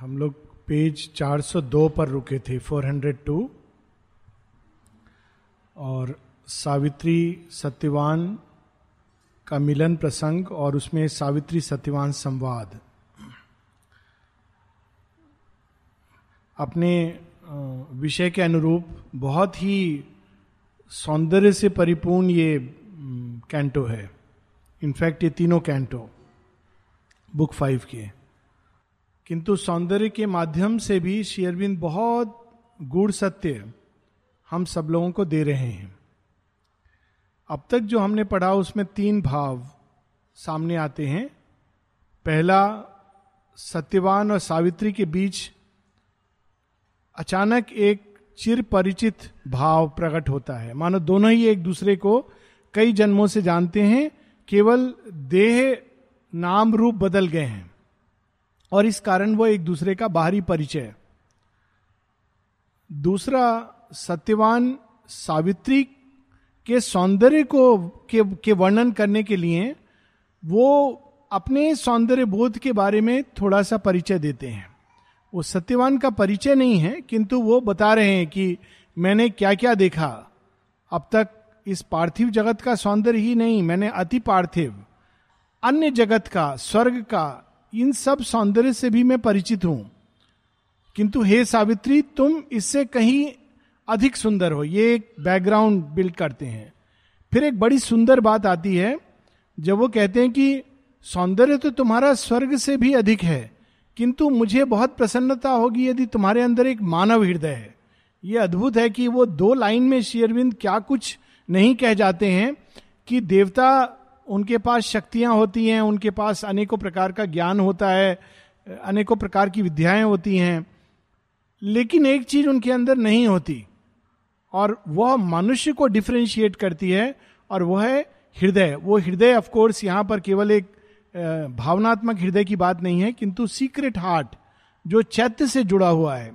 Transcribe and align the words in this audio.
हम 0.00 0.16
लोग 0.18 0.34
पेज 0.66 1.12
402 1.14 1.88
पर 1.88 2.08
रुके 2.08 2.38
थे 2.38 2.58
402 2.58 3.48
और 5.76 6.18
सावित्री 6.48 7.46
सत्यवान 7.50 8.26
का 9.46 9.58
मिलन 9.58 9.96
प्रसंग 9.96 10.50
और 10.52 10.76
उसमें 10.76 11.06
सावित्री 11.08 11.60
सत्यवान 11.60 12.12
संवाद। 12.12 12.78
अपने 16.58 17.20
विषय 17.92 18.30
के 18.30 18.42
अनुरूप 18.42 18.88
बहुत 19.14 19.62
ही 19.62 20.04
सौंदर्य 20.92 21.52
से 21.52 21.68
परिपूर्ण 21.68 22.30
ये 22.30 22.58
कैंटो 23.50 23.84
है। 23.84 24.10
इनफैक्ट 24.82 25.22
ये 25.22 25.30
तीनों 25.30 25.60
कैंटो, 25.60 26.10
बुक 27.36 27.52
फाइव 27.52 27.82
के। 27.90 28.15
किंतु 29.26 29.56
सौंदर्य 29.56 30.08
के 30.08 30.26
माध्यम 30.26 30.78
से 30.78 31.00
भी 31.00 31.24
शेयरविंद 31.24 31.78
बहुत 31.78 32.50
गूढ़ 32.82 33.10
सत्य 33.10 33.72
हम 34.50 34.64
सब 34.64 34.88
लोगों 34.90 35.10
को 35.10 35.24
दे 35.24 35.42
रहे 35.42 35.70
हैं। 35.70 35.96
अब 37.48 37.62
तक 37.70 37.78
जो 37.78 37.98
हमने 37.98 38.24
पढ़ा, 38.24 38.54
उसमें 38.54 38.86
तीन 38.86 39.22
भाव 39.22 39.68
सामने 40.34 40.76
आते 40.76 41.06
हैं। 41.06 41.28
पहला, 42.24 42.84
सत्यवान 43.56 44.30
और 44.30 44.38
सावित्री 44.38 44.92
के 44.92 45.04
बीच 45.04 45.50
अचानक 47.18 47.72
एक 47.72 48.18
चिर 48.38 48.62
परिचित 48.62 49.16
भाव 49.48 49.88
प्रकट 49.88 50.28
होता 50.28 50.54
है। 50.54 50.74
मानो 50.74 50.98
दोनों 50.98 51.32
ही 51.32 51.46
एक 51.46 51.62
दूसरे 51.62 51.96
को 51.96 52.32
कई 52.74 52.92
जन्मों 52.92 53.26
से 53.26 53.42
जानते 53.42 53.82
हैं, 53.82 54.10
केवल 54.48 54.94
देह 55.12 55.82
नाम 56.34 56.74
रूप 56.74 56.94
बदल 56.94 57.26
गए 57.26 57.44
हैं। 57.44 57.75
और 58.72 58.86
इस 58.86 59.00
कारण 59.00 59.34
वो 59.34 59.46
एक 59.46 59.64
दूसरे 59.64 59.94
का 59.94 60.08
बाहरी 60.08 60.40
परिचय 60.40 60.94
दूसरा 62.92 63.74
सत्यवान 63.92 64.78
सावित्री 65.08 65.84
के 66.66 66.80
सौंदर्य 66.80 67.42
को 67.42 67.88
के, 67.88 68.34
के 68.34 68.52
वर्णन 68.52 68.92
करने 68.92 69.22
के 69.22 69.36
लिए 69.36 69.76
वो 70.44 70.92
अपने 71.32 71.74
सौंदर्य 71.74 72.24
बोध 72.24 72.58
के 72.58 72.72
बारे 72.72 73.00
में 73.00 73.22
थोड़ा 73.22 73.62
सा 73.62 73.76
परिचय 73.76 74.18
देते 74.18 74.48
हैं। 74.48 74.76
वो 75.34 75.42
सत्यवान 75.42 75.98
का 75.98 76.10
परिचय 76.10 76.54
नहीं 76.54 76.78
है 76.78 77.00
किंतु 77.00 77.42
वो 77.42 77.60
बता 77.60 77.94
रहे 77.94 78.16
हैं 78.16 78.26
कि 78.26 78.58
मैंने 78.98 79.28
क्या 79.28 79.54
क्या 79.54 79.74
देखा। 79.74 80.30
अब 80.90 81.08
तक 81.12 81.28
इस 81.66 81.82
पार्थिव 81.82 82.30
जगत 82.30 82.60
का 82.60 82.74
सौंदर्य 82.74 83.18
ही 83.18 83.34
नहीं 83.34 83.62
मैंने 83.62 83.88
अति 83.88 84.18
पार्थिव 84.18 84.84
अन्य 85.62 85.90
जगत 85.90 86.28
का 86.28 86.56
स्वर्ग 86.56 87.02
का 87.02 87.45
इन 87.76 87.92
सब 87.92 88.20
सौंदर्य 88.20 88.72
से 88.72 88.90
भी 88.90 89.02
मैं 89.02 89.18
परिचित 89.18 89.64
हूँ। 89.64 89.90
किंतु 90.96 91.22
हे 91.22 91.44
सावित्री, 91.44 92.02
तुम 92.02 92.42
इससे 92.52 92.84
कहीं 92.84 93.32
अधिक 93.88 94.16
सुंदर 94.16 94.52
हो। 94.52 94.64
ये 94.64 94.94
एक 94.94 95.14
बैकग्राउंड 95.20 95.84
बिल्ड 95.84 96.14
करते 96.14 96.46
हैं। 96.46 96.72
फिर 97.32 97.44
एक 97.44 97.60
बड़ी 97.60 97.78
सुंदर 97.78 98.20
बात 98.20 98.46
आती 98.46 98.76
है, 98.76 98.98
जब 99.60 99.76
वो 99.76 99.88
कहते 99.88 100.20
हैं 100.20 100.32
कि, 100.32 100.62
सौंदर्य 101.02 101.56
तो 101.56 101.70
तुम्हारा 101.70 102.14
स्वर्ग 102.14 102.56
से 102.56 102.76
भी 102.76 102.94
अधिक 102.94 103.22
है, 103.22 103.56
किंतु 103.96 104.30
मुझे 104.30 104.64
बहुत 104.64 104.96
प्रसन्नता 104.96 105.50
होगी 105.50 105.88
यदि 105.88 106.06
तुम्हारे 106.06 106.42
अंदर 106.42 106.66
एक 106.66 106.82
मानव 106.82 107.24
हृदय 107.24 107.48
है। 107.48 107.74
ये 108.24 108.38
अद्भुत 108.38 108.76
है 108.76 108.90
कि 108.90 109.08
वो 109.08 109.26
दो 109.26 109.54
लाइन 109.54 109.82
में 109.82 110.02
शेयरविंद 110.02 110.54
क्या 110.60 110.78
कुछ 110.78 111.18
नहीं 111.50 111.74
कह 111.74 111.94
जाते 111.94 112.26
हैं 112.26 112.56
कि 113.06 113.20
देवता 113.20 113.96
उनके 114.26 114.58
पास 114.58 114.82
शक्तियाँ 114.82 115.34
होती 115.34 115.66
हैं, 115.68 115.80
उनके 115.80 116.10
पास 116.10 116.44
अनेकों 116.44 116.76
प्रकार 116.76 117.12
का 117.12 117.24
ज्ञान 117.24 117.60
होता 117.60 117.90
है, 117.90 118.18
अनेकों 118.84 119.16
प्रकार 119.16 119.50
की 119.50 119.62
विद्याएँ 119.62 120.02
होती 120.02 120.36
हैं, 120.36 120.66
लेकिन 121.62 122.06
एक 122.06 122.24
चीज़ 122.24 122.48
उनके 122.48 122.72
अंदर 122.72 122.96
नहीं 122.96 123.26
होती, 123.28 123.66
और 124.52 124.82
वह 124.88 125.16
मनुष्य 125.16 125.72
को 125.72 125.86
डिफ्रेंशिएट 125.86 126.56
करती 126.56 126.90
है, 126.90 127.14
और 127.50 127.62
वह 127.62 127.86
है 127.86 128.00
हृदय। 128.36 128.74
वो 128.74 128.98
हृदय 128.98 129.34
ऑफ़ 129.34 129.50
कोर्स 129.50 129.84
यहाँ 129.84 130.04
पर 130.04 130.20
केवल 130.20 130.50
एक 130.50 130.72
भावनात्मक 131.50 132.18
हृदय 132.20 132.44
की 132.44 132.56
बात 132.56 132.82
नहीं 132.82 133.00
है, 133.00 133.12
किंतु 133.12 133.46
सीक्रेट 133.46 133.98
हार्ट 133.98 134.36
जो 134.86 135.02
चैत्य 135.02 135.46
से 135.46 135.62
जुड़ा 135.64 135.88
हुआ 135.88 136.16
है। 136.16 136.32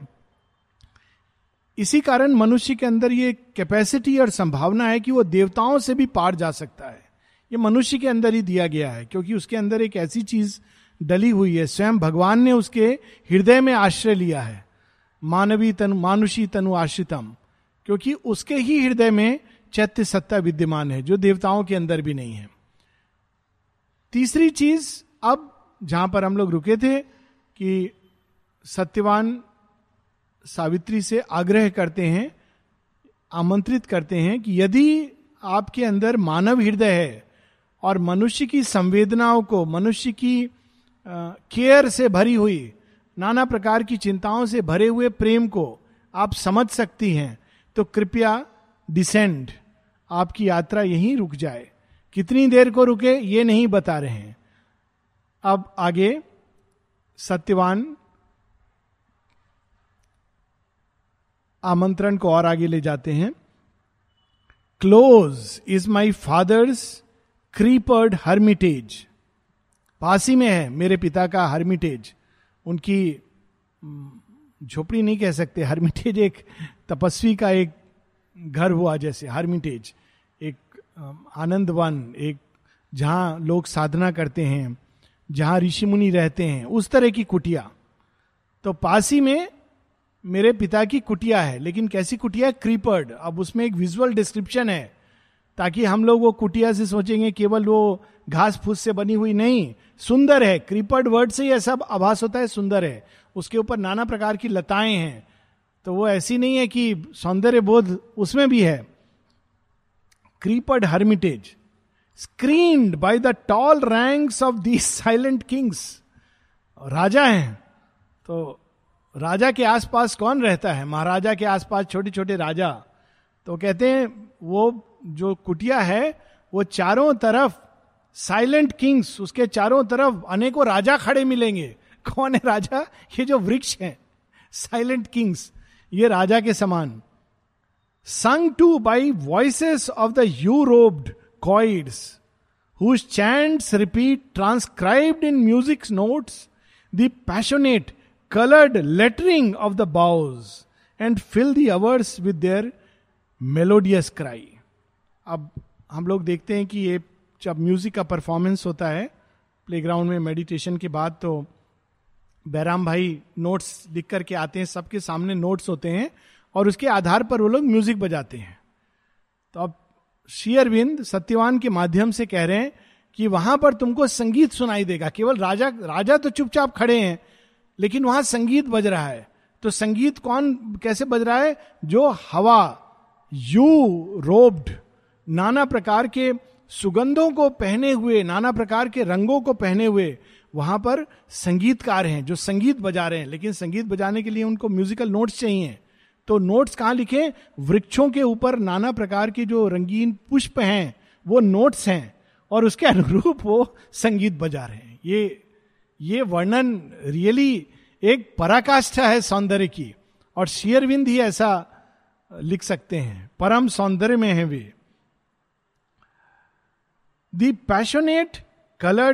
इसी 1.78 2.00
कारण 2.02 2.34
मनुष्य 2.34 2.76
के 2.76 2.86
अंदर 2.86 3.12
ये 3.12 3.34
कैपेसिटी 3.56 4.18
और 4.18 4.30
संभावना 4.30 4.88
है 4.88 5.00
कि 5.00 5.12
वो 5.12 5.24
देवताओं 5.24 5.78
से 5.80 5.94
भी 5.94 6.06
पार 6.06 6.36
जा 6.36 6.52
सकता 6.52 6.90
है। 6.90 7.11
ये 7.52 7.58
मनुष्य 7.58 7.98
के 7.98 8.08
अंदर 8.08 8.34
ही 8.34 8.42
दिया 8.42 8.68
गया 8.68 8.92
है, 8.92 9.06
क्योंकि 9.06 9.34
उसके 9.34 9.56
अंदर 9.56 9.82
एक 9.82 9.96
ऐसी 9.96 10.22
चीज़ 10.22 10.60
डली 11.04 11.30
हुई 11.30 11.56
है। 11.56 11.68
स्वयं 11.68 12.00
भगवान 12.00 12.40
ने 12.40 12.52
उसके 12.52 13.00
हृदय 13.32 13.62
में 13.62 13.74
आश्रय 13.74 14.16
लिया 14.16 14.42
है। 14.42 14.66
मानवी 15.24 15.74
तनु, 15.74 15.96
मानुषी 15.96 16.48
तनु 16.48 16.74
आश्रितम, 16.74 17.36
क्योंकि 17.86 18.14
उसके 18.14 18.56
ही 18.56 18.86
हृदय 18.86 19.12
में 19.12 19.40
चैत्य 19.74 20.04
सत्ता 20.04 20.38
विद्यमान 20.38 20.92
है, 20.92 21.02
जो 21.02 21.18
देवताओं 21.18 21.64
के 21.64 21.76
अंदर 21.76 22.02
भी 22.02 22.14
नहीं 22.14 22.34
है। 22.34 22.50
तीसरी 24.14 24.50
चीज़, 24.50 25.04
अब 25.24 25.70
जहाँ 25.84 26.08
पर 26.08 26.26
हम 26.26 26.38
लोग 26.38 26.52
रुके 26.52 26.78
थे, 26.78 27.00
कि 27.58 27.92
सत्यवान 28.66 29.44
सावित्री 30.46 31.02
से 31.02 31.20
आग्रह 31.20 31.70
करते 31.70 32.06
हैं, 32.06 32.36
आमंत्रित 33.34 33.86
करते 33.86 34.16
हैं 34.16 34.42
कि 34.42 34.62
यदि 34.62 35.08
आपके 35.44 35.86
अंदर 35.86 36.18
मानव 36.18 36.62
हृदय 36.62 36.92
है 36.92 37.31
और 37.84 37.98
मनुष्य 37.98 38.46
की 38.46 38.64
संवेदनाओं 38.64 39.42
को, 39.44 39.64
मनुष्य 39.66 40.12
की 40.12 40.50
केयर 41.06 41.90
से 41.90 42.10
भरी 42.10 42.34
हुई, 42.34 42.74
नाना 43.18 43.46
प्रकार 43.46 43.84
की 43.84 43.98
चिंताओं 43.98 44.46
से 44.46 44.62
भरे 44.62 44.88
हुए 44.88 45.10
प्रेम 45.10 45.48
को 45.48 45.80
आप 46.14 46.34
समझ 46.34 46.70
सकती 46.70 47.14
हैं 47.16 47.38
तो 47.76 47.84
कृपया 47.84 48.46
डिसेंड 48.90 49.52
आपकी 50.12 50.48
यात्रा 50.50 50.82
यहीं 50.82 51.16
रुक 51.18 51.36
जाए। 51.36 51.70
कितनी 52.16 52.48
देर 52.48 52.70
को 52.72 52.84
रुके, 52.84 53.14
ये 53.14 53.44
नहीं 53.44 53.68
बता 53.68 53.98
रहे 54.00 54.12
हैं। 54.12 54.36
अब 55.44 55.74
आगे, 55.80 56.22
सत्यवान 57.20 57.86
आमंत्रण 61.64 62.18
को 62.18 62.30
और 62.30 62.46
आगे 62.46 62.68
ले 62.68 62.82
जाते 62.82 63.14
हैं। 63.14 63.32
Close 64.82 65.62
is 65.68 65.90
my 65.90 66.12
father's 66.12 67.04
creepered 67.54 68.16
hermitage 68.26 68.94
Pasi 70.02 70.36
में 70.36 70.48
है, 70.50 70.70
मेरे 70.70 70.98
पिता 70.98 71.26
का 71.28 71.46
हर्मिटेज 71.48 72.14
उनकी 72.66 73.22
झोपड़ी 74.62 75.02
नहीं 75.02 75.18
कह 75.18 75.32
सकते 75.32 75.64
हर्मिटेज 75.64 76.20
एक 76.20 76.38
तपस्वी 76.90 77.36
का 77.36 77.50
एक 77.52 77.72
घर 78.36 78.72
हुआ 78.72 78.96
जैसे 78.98 79.28
हर्मिटेज 79.28 79.94
आनंद 81.38 81.70
वन 81.70 82.14
एक 82.18 82.38
जहाँ 82.94 83.40
लोग 83.40 83.66
साधना 83.66 84.12
करते 84.12 84.46
हैं, 84.46 84.78
जहाँ 85.30 85.60
ऋषि 85.60 85.86
मुनि 85.86 86.10
रहते 86.10 86.46
हैं, 86.46 86.66
उस 86.66 86.90
तरह 86.90 87.10
की 87.10 87.24
कुटिया. 87.24 87.70
तो 88.66 88.74
पासी 88.74 89.22
में 89.22 89.48
मेरे 90.26 90.54
पिता 90.54 90.84
की 90.86 91.00
कुटिया 91.00 91.42
है, 91.42 91.60
लेकिन 91.60 91.88
कैसी 91.88 92.18
कुटिया? 92.18 92.52
क्रीपर्ड 92.54 93.12
अब 93.12 93.40
उसमें 93.40 93.66
एक 93.66 93.74
विजुअल 93.74 94.14
डिस्क्रिप्शन 94.14 94.70
है. 94.70 95.01
ताकि 95.58 95.86
हम 95.86 96.06
लोग 96.06 96.22
वो 96.22 96.32
कुटिया 96.32 96.74
से 96.74 96.86
सोचेंगे, 96.86 97.32
केवल 97.32 97.66
वो 97.66 98.04
घास 98.30 98.62
फूस 98.66 98.80
से 98.80 98.92
बनी 98.92 99.14
हुई 99.14 99.34
नहीं, 99.34 99.76
सुंदर 99.98 100.44
है। 100.44 100.60
क्रीपर्ड 100.60 101.08
वर्ड 101.08 101.32
से 101.32 101.48
यह 101.48 101.60
सब 101.60 101.84
आभास 101.92 102.24
होता 102.24 102.40
है, 102.40 102.48
सुंदर 102.48 102.84
है। 102.86 103.08
उसके 103.36 103.58
ऊपर 103.58 103.78
नाना 103.78 104.06
प्रकार 104.06 104.38
की 104.38 104.48
लताएँ 104.48 104.96
हैं। 104.96 105.28
तो 105.86 105.94
वो 105.94 106.10
ऐसी 106.10 106.38
नहीं 106.38 106.56
है 106.56 106.68
कि 106.68 107.06
सौंदर्य 107.16 107.62
बोध 107.62 108.00
उसमें 108.18 108.50
भी 108.50 108.62
है। 108.62 108.88
creeped 110.48 110.86
hermitage, 110.86 111.56
screened 112.18 113.02
by 113.02 113.22
the 113.22 113.28
tall 113.28 113.80
ranks 113.80 114.44
of 114.44 114.56
these 114.56 114.82
silent 114.82 115.44
kings 115.44 116.02
राजा 116.88 117.26
हैं। 117.26 117.54
तो 118.26 118.60
राजा 119.18 119.52
के 119.52 119.64
आसपास 119.64 120.16
कौन 120.16 120.42
रहता 120.42 120.74
है? 120.74 120.86
महाराजा 120.86 121.34
के 121.34 121.46
आसपास 121.46 121.86
छोटे 121.86 122.12
छोटे 122.12 122.36
राजा। 122.36 122.84
तो 123.48 123.58
कहते 123.58 123.90
हैं, 123.90 124.08
वो 124.44 124.84
जो 125.06 125.34
कुटिया 125.36 125.80
है, 125.80 126.20
वो 126.54 126.64
चारों 126.64 127.14
तरफ़ 127.14 127.54
साइलेंट 128.18 128.72
किंग्स 128.72 129.20
उसके 129.22 129.48
चारों 129.48 129.84
तरफ़ 129.84 130.22
अनेकों 130.30 130.66
राजा 130.66 130.98
खड़े 130.98 131.24
मिलेंगे। 131.26 131.76
कौन 132.06 132.36
है 132.36 132.42
राजा? 132.46 132.80
ये 133.20 133.26
जो 133.26 133.40
वृक्ष 133.40 133.78
है 133.82 133.98
साइलेंट 134.54 135.08
किंग्स 135.08 135.52
ये 135.92 136.08
राजा 136.08 136.40
के 136.40 136.54
समान। 136.54 137.02
Sung 138.08 138.52
to 138.58 138.78
by 138.80 139.12
voices 139.12 139.90
of 139.90 140.12
the 140.12 140.24
europed 140.26 141.14
कॉइड्स 141.42 142.00
hoots 142.82 143.74
repeat 143.74 144.24
transcribed 144.36 145.24
in 145.24 145.36
music 145.46 145.84
notes 145.92 146.48
the 146.94 147.10
passionate 147.28 147.92
coloured 148.32 148.78
lettering 148.78 149.56
of 149.56 149.74
the 149.74 149.82
boughs 149.82 150.48
and 151.00 151.20
fill 151.20 151.54
the 151.54 151.68
hours 151.68 152.20
with 152.20 152.36
their 152.36 152.72
melodious 153.42 154.10
cry. 154.10 154.48
अब 155.28 155.50
हम 155.92 156.08
लोग 156.08 156.24
देखते 156.24 156.56
हैं 156.56 156.66
कि 156.66 156.80
ये 156.80 157.00
जब 157.42 157.60
म्यूज़िक 157.60 157.94
का 157.94 158.04
परफॉर्मेंस 158.04 158.66
होता 158.66 158.88
है, 158.88 159.10
प्लेग्राउंड 159.68 160.10
में 160.10 160.20
मेडिटेशन 160.20 160.78
के 160.78 160.88
बाद 160.88 161.16
तो 161.22 161.46
बैराम 162.46 162.86
भाई 162.86 163.22
नोट्स 163.40 163.88
लिख 163.92 164.06
करके 164.10 164.36
आते 164.36 164.60
हैं, 164.60 164.66
सबके 164.66 165.00
सामने 165.00 165.36
नोट्स 165.36 165.70
होते 165.70 165.90
हैं 165.90 166.10
और 166.56 166.68
उसके 166.68 166.88
आधार 166.88 167.24
पर 167.24 167.42
वो 167.42 167.48
लोग 167.48 167.64
म्यूज़िक 167.64 168.00
बजाते 168.00 168.38
हैं। 168.38 168.58
तो 169.56 169.60
अब 169.60 169.74
शेयरविंद 170.30 171.04
सत्यवान 171.04 171.60
के 171.60 171.70
माध्यम 171.70 172.12
से 172.12 172.26
कह 172.26 172.46
रहे 172.46 172.58
हैं 172.58 172.72
कि 173.14 173.28
वहाँ 173.28 173.58
पर 173.58 173.74
तुमको 173.74 174.08
संगीत 174.08 174.52
सुनाई 174.52 174.86
देगा। 174.86 175.10
केवल 175.10 175.38
राजा 175.38 175.68
राजा 175.68 176.18
तो 176.18 176.30
चुपचाप 176.30 176.76
खड़े 176.76 177.00
हैं, 177.00 177.18
लेकिन 177.80 178.06
वहाँ 178.06 178.22
संगीत 178.24 178.68
बज 178.68 178.88
रहा 178.88 179.08
है। 179.08 179.28
तो 179.64 179.70
संगीत 179.70 180.18
कौन, 180.18 180.54
कैसे 180.84 181.06
बज 181.06 181.22
रहा 181.22 181.38
है? 181.38 181.56
जो 181.86 182.10
हवा 182.32 182.81
यू 183.34 183.98
रोब्ड। 184.26 184.76
नाना 185.30 185.66
प्रकार 185.66 186.08
के 186.08 186.34
सुगंधों 186.70 187.32
को 187.32 187.50
पहने 187.50 187.92
हुए, 187.92 188.24
नाना 188.24 188.52
प्रकार 188.52 188.90
के 188.90 189.04
रंगों 189.04 189.42
को 189.42 189.54
पहने 189.54 189.86
हुए 189.86 190.18
वहाँ 190.56 190.80
पर 190.80 191.06
संगीतकार 191.30 192.08
हैं, 192.08 192.26
जो 192.26 192.36
संगीत 192.36 192.80
बजा 192.80 193.08
रहे 193.08 193.20
हैं। 193.20 193.28
लेकिन 193.28 193.52
संगीत 193.52 193.86
बजाने 193.86 194.24
के 194.24 194.30
लिए 194.30 194.44
उनको 194.44 194.70
म्यूजिकल 194.70 195.10
नोट्स 195.10 195.40
चाहिए। 195.40 195.80
तो 196.28 196.38
नोट्स 196.38 196.76
कहाँ 196.76 196.94
लिखे? 196.94 197.34
वृक्षों 197.60 198.10
के 198.10 198.22
ऊपर 198.22 198.60
नाना 198.60 198.92
प्रकार 198.92 199.32
के 199.32 199.46
जो 199.46 199.68
रंगीन 199.68 200.18
पुष्प 200.30 200.60
हैं, 200.60 200.96
वो 201.28 201.40
नोट्स 201.40 201.88
हैं 201.88 202.14
और 202.52 202.66
उसके 202.66 202.86
अनुरूप 202.86 203.38
वो 203.44 203.76
संगीत 203.94 204.34
बजा 204.34 204.66
रहे 204.66 204.78
हैं। 204.78 205.00
ये 205.06 205.44
ये 206.02 206.22
वर्णन 206.22 206.82
रियली 207.06 207.68
एक 208.04 208.36
पराकाष्ठा 208.38 209.08
है 209.08 209.22
सौंदर्य 209.22 209.68
की। 209.68 209.96
और 210.38 210.48
शेयरविंद 210.48 211.08
ही 211.08 211.20
ऐसा 211.20 211.71
लिख 212.32 212.64
सकते 212.64 212.98
हैं। 212.98 213.30
परम 213.40 213.68
सौंदर्य 213.68 214.16
में 214.16 214.32
है 214.34 214.46
वे। 214.46 214.74
The 217.34 217.58
passionate 217.68 218.38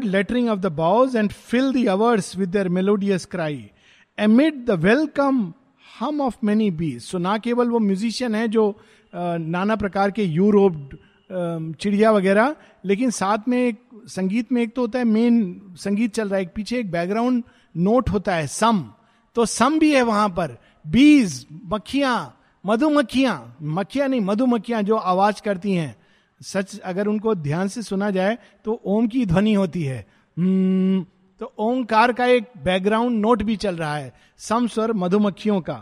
lettering 0.05 0.45
of 0.47 0.59
the 0.61 0.69
bows 0.71 1.15
and 1.15 1.33
fill 1.47 1.73
the 1.73 1.81
hours 1.93 2.27
with 2.35 2.51
their 2.51 2.69
melodious 2.69 3.25
cry. 3.25 3.71
Amid 4.17 4.61
the 4.67 4.77
welcome 4.77 5.41
hum 5.97 6.21
of 6.21 6.37
many 6.41 6.69
bees. 6.71 7.09
So, 7.11 7.19
ना 7.19 7.37
केवल 7.37 7.69
वो 7.69 7.79
म्यूजिशियन 7.79 8.35
है 8.35 8.47
जो 8.47 8.63
नाना 9.13 9.75
प्रकार 9.75 10.11
के 10.11 10.23
यूरोप 10.23 10.89
चिड़िया 11.79 12.11
वगैरह, 12.11 12.55
लेकिन 12.85 13.09
साथ 13.11 13.47
में 13.47 13.57
एक, 13.57 13.81
संगीत 14.07 14.51
में 14.51 14.61
एक 14.61 14.75
तो 14.75 14.81
होता 14.81 14.99
है 14.99 15.05
मेन 15.05 15.75
संगीत 15.77 16.13
चल 16.13 16.29
रहा 16.29 16.35
है। 16.35 16.41
एक 16.41 16.53
पीछे 16.55 16.79
एक 16.79 16.91
बैकग्राउंड 16.91 17.43
नोट 17.75 18.09
होता 18.09 18.35
है 18.35 18.47
सम 18.47 18.83
तो 19.35 19.45
सम 19.45 19.79
भी 19.79 19.93
है 19.95 20.01
वहाँ 20.01 20.29
पर। 20.29 20.57
बीज 20.87 21.45
मक्खियाँ 21.65 22.36
मधुमक्खियाँ 22.67 23.57
मक्खियाँ 23.61 24.07
नहीं 24.07 24.21
मधुमक्खियाँ 24.21 24.81
जो 24.83 24.95
आवाज़ 24.95 25.41
करती 25.41 25.73
हैं। 25.73 25.95
सच 26.41 26.79
अगर 26.79 27.07
उनको 27.07 27.35
ध्यान 27.35 27.67
से 27.67 27.81
सुना 27.81 28.09
जाए 28.11 28.37
तो 28.65 28.81
ओम 28.85 29.07
की 29.07 29.25
ध्वनि 29.25 29.53
होती 29.53 29.83
है। 29.83 30.05
hmm, 30.37 31.05
तो 31.41 31.53
ओंकार 31.59 32.13
का 32.13 32.25
एक 32.25 32.51
बैकग्राउंड 32.63 33.19
नोट 33.21 33.43
भी 33.43 33.55
चल 33.57 33.75
रहा 33.75 33.95
है 33.95 34.13
सम 34.39 34.67
स्वर 34.67 34.93
मधुमक्खियों 34.93 35.59
का। 35.61 35.77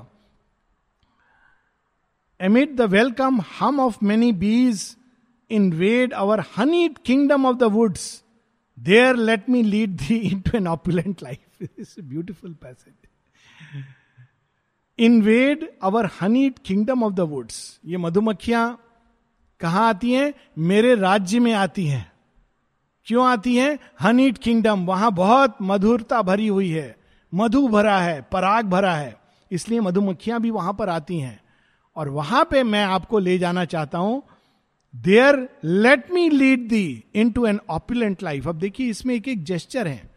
Emit 2.40 2.76
the 2.76 2.82
welcome 2.92 3.42
hum 3.60 3.80
of 3.80 3.98
many 4.04 4.32
bees 4.32 4.96
invade 5.74 6.14
our 6.14 6.44
honey 6.58 6.88
kingdom 7.06 7.46
of 7.46 7.58
the 7.58 7.64
woods 7.74 8.24
there 8.78 9.16
let 9.16 9.50
me 9.50 9.64
lead 9.64 9.90
thee 9.98 10.16
into 10.42 10.58
an 10.58 10.68
opulent 10.68 11.24
life 11.24 11.62
it's 11.62 11.96
beautiful 12.00 12.54
passage 12.54 12.94
invade 15.00 15.68
our 15.84 16.10
honey 16.22 16.50
kingdom 16.66 17.04
of 17.04 17.14
the 17.14 17.20
woods 17.20 17.80
ये 17.86 17.98
मधुमक्खियाँ 17.98 18.82
कहा 19.62 19.88
आती 19.90 20.12
हैं? 20.12 20.34
मेरे 20.58 20.96
राज्य 20.96 21.40
में 21.40 21.54
आती 21.54 21.86
हैं। 21.88 22.12
क्यों 23.08 23.26
आती 23.28 23.56
हैं? 23.56 23.78
हनीट 24.02 24.38
किंगडम 24.38 24.86
वहाँ 24.86 25.12
बहुत 25.12 25.58
मधुरता 25.62 26.22
भरी 26.22 26.48
हुई 26.48 26.70
है। 26.70 26.96
मधु 27.34 27.68
भरा 27.68 27.98
है, 28.00 28.22
पराग 28.22 28.66
भरा 28.66 28.94
है। 28.96 29.16
इसलिए 29.52 29.80
मधुमक्खियाँ 29.80 30.40
भी 30.42 30.50
वहाँ 30.50 30.74
पर 30.74 30.90
आती 30.90 31.20
हैं। 31.20 31.40
और 31.96 32.10
वहाँ 32.10 32.44
पे 32.52 32.64
मैं 32.64 32.84
आपको 32.84 33.20
ले 33.20 33.38
जाना 33.38 33.66
चाहता 33.66 33.98
हूँ। 33.98 34.22
There 34.94 35.38
let 35.64 36.12
me 36.12 36.30
lead 36.30 36.68
thee 36.70 37.04
into 37.32 37.46
an 37.46 37.60
opulent 37.70 38.24
life 38.24 38.48
अब 38.48 38.56
देखिए, 38.56 38.90
इसमें 38.90 39.16
एक 39.16 39.28
एक 39.28 39.44
जेस्चर 39.44 39.88
है। 39.88 40.12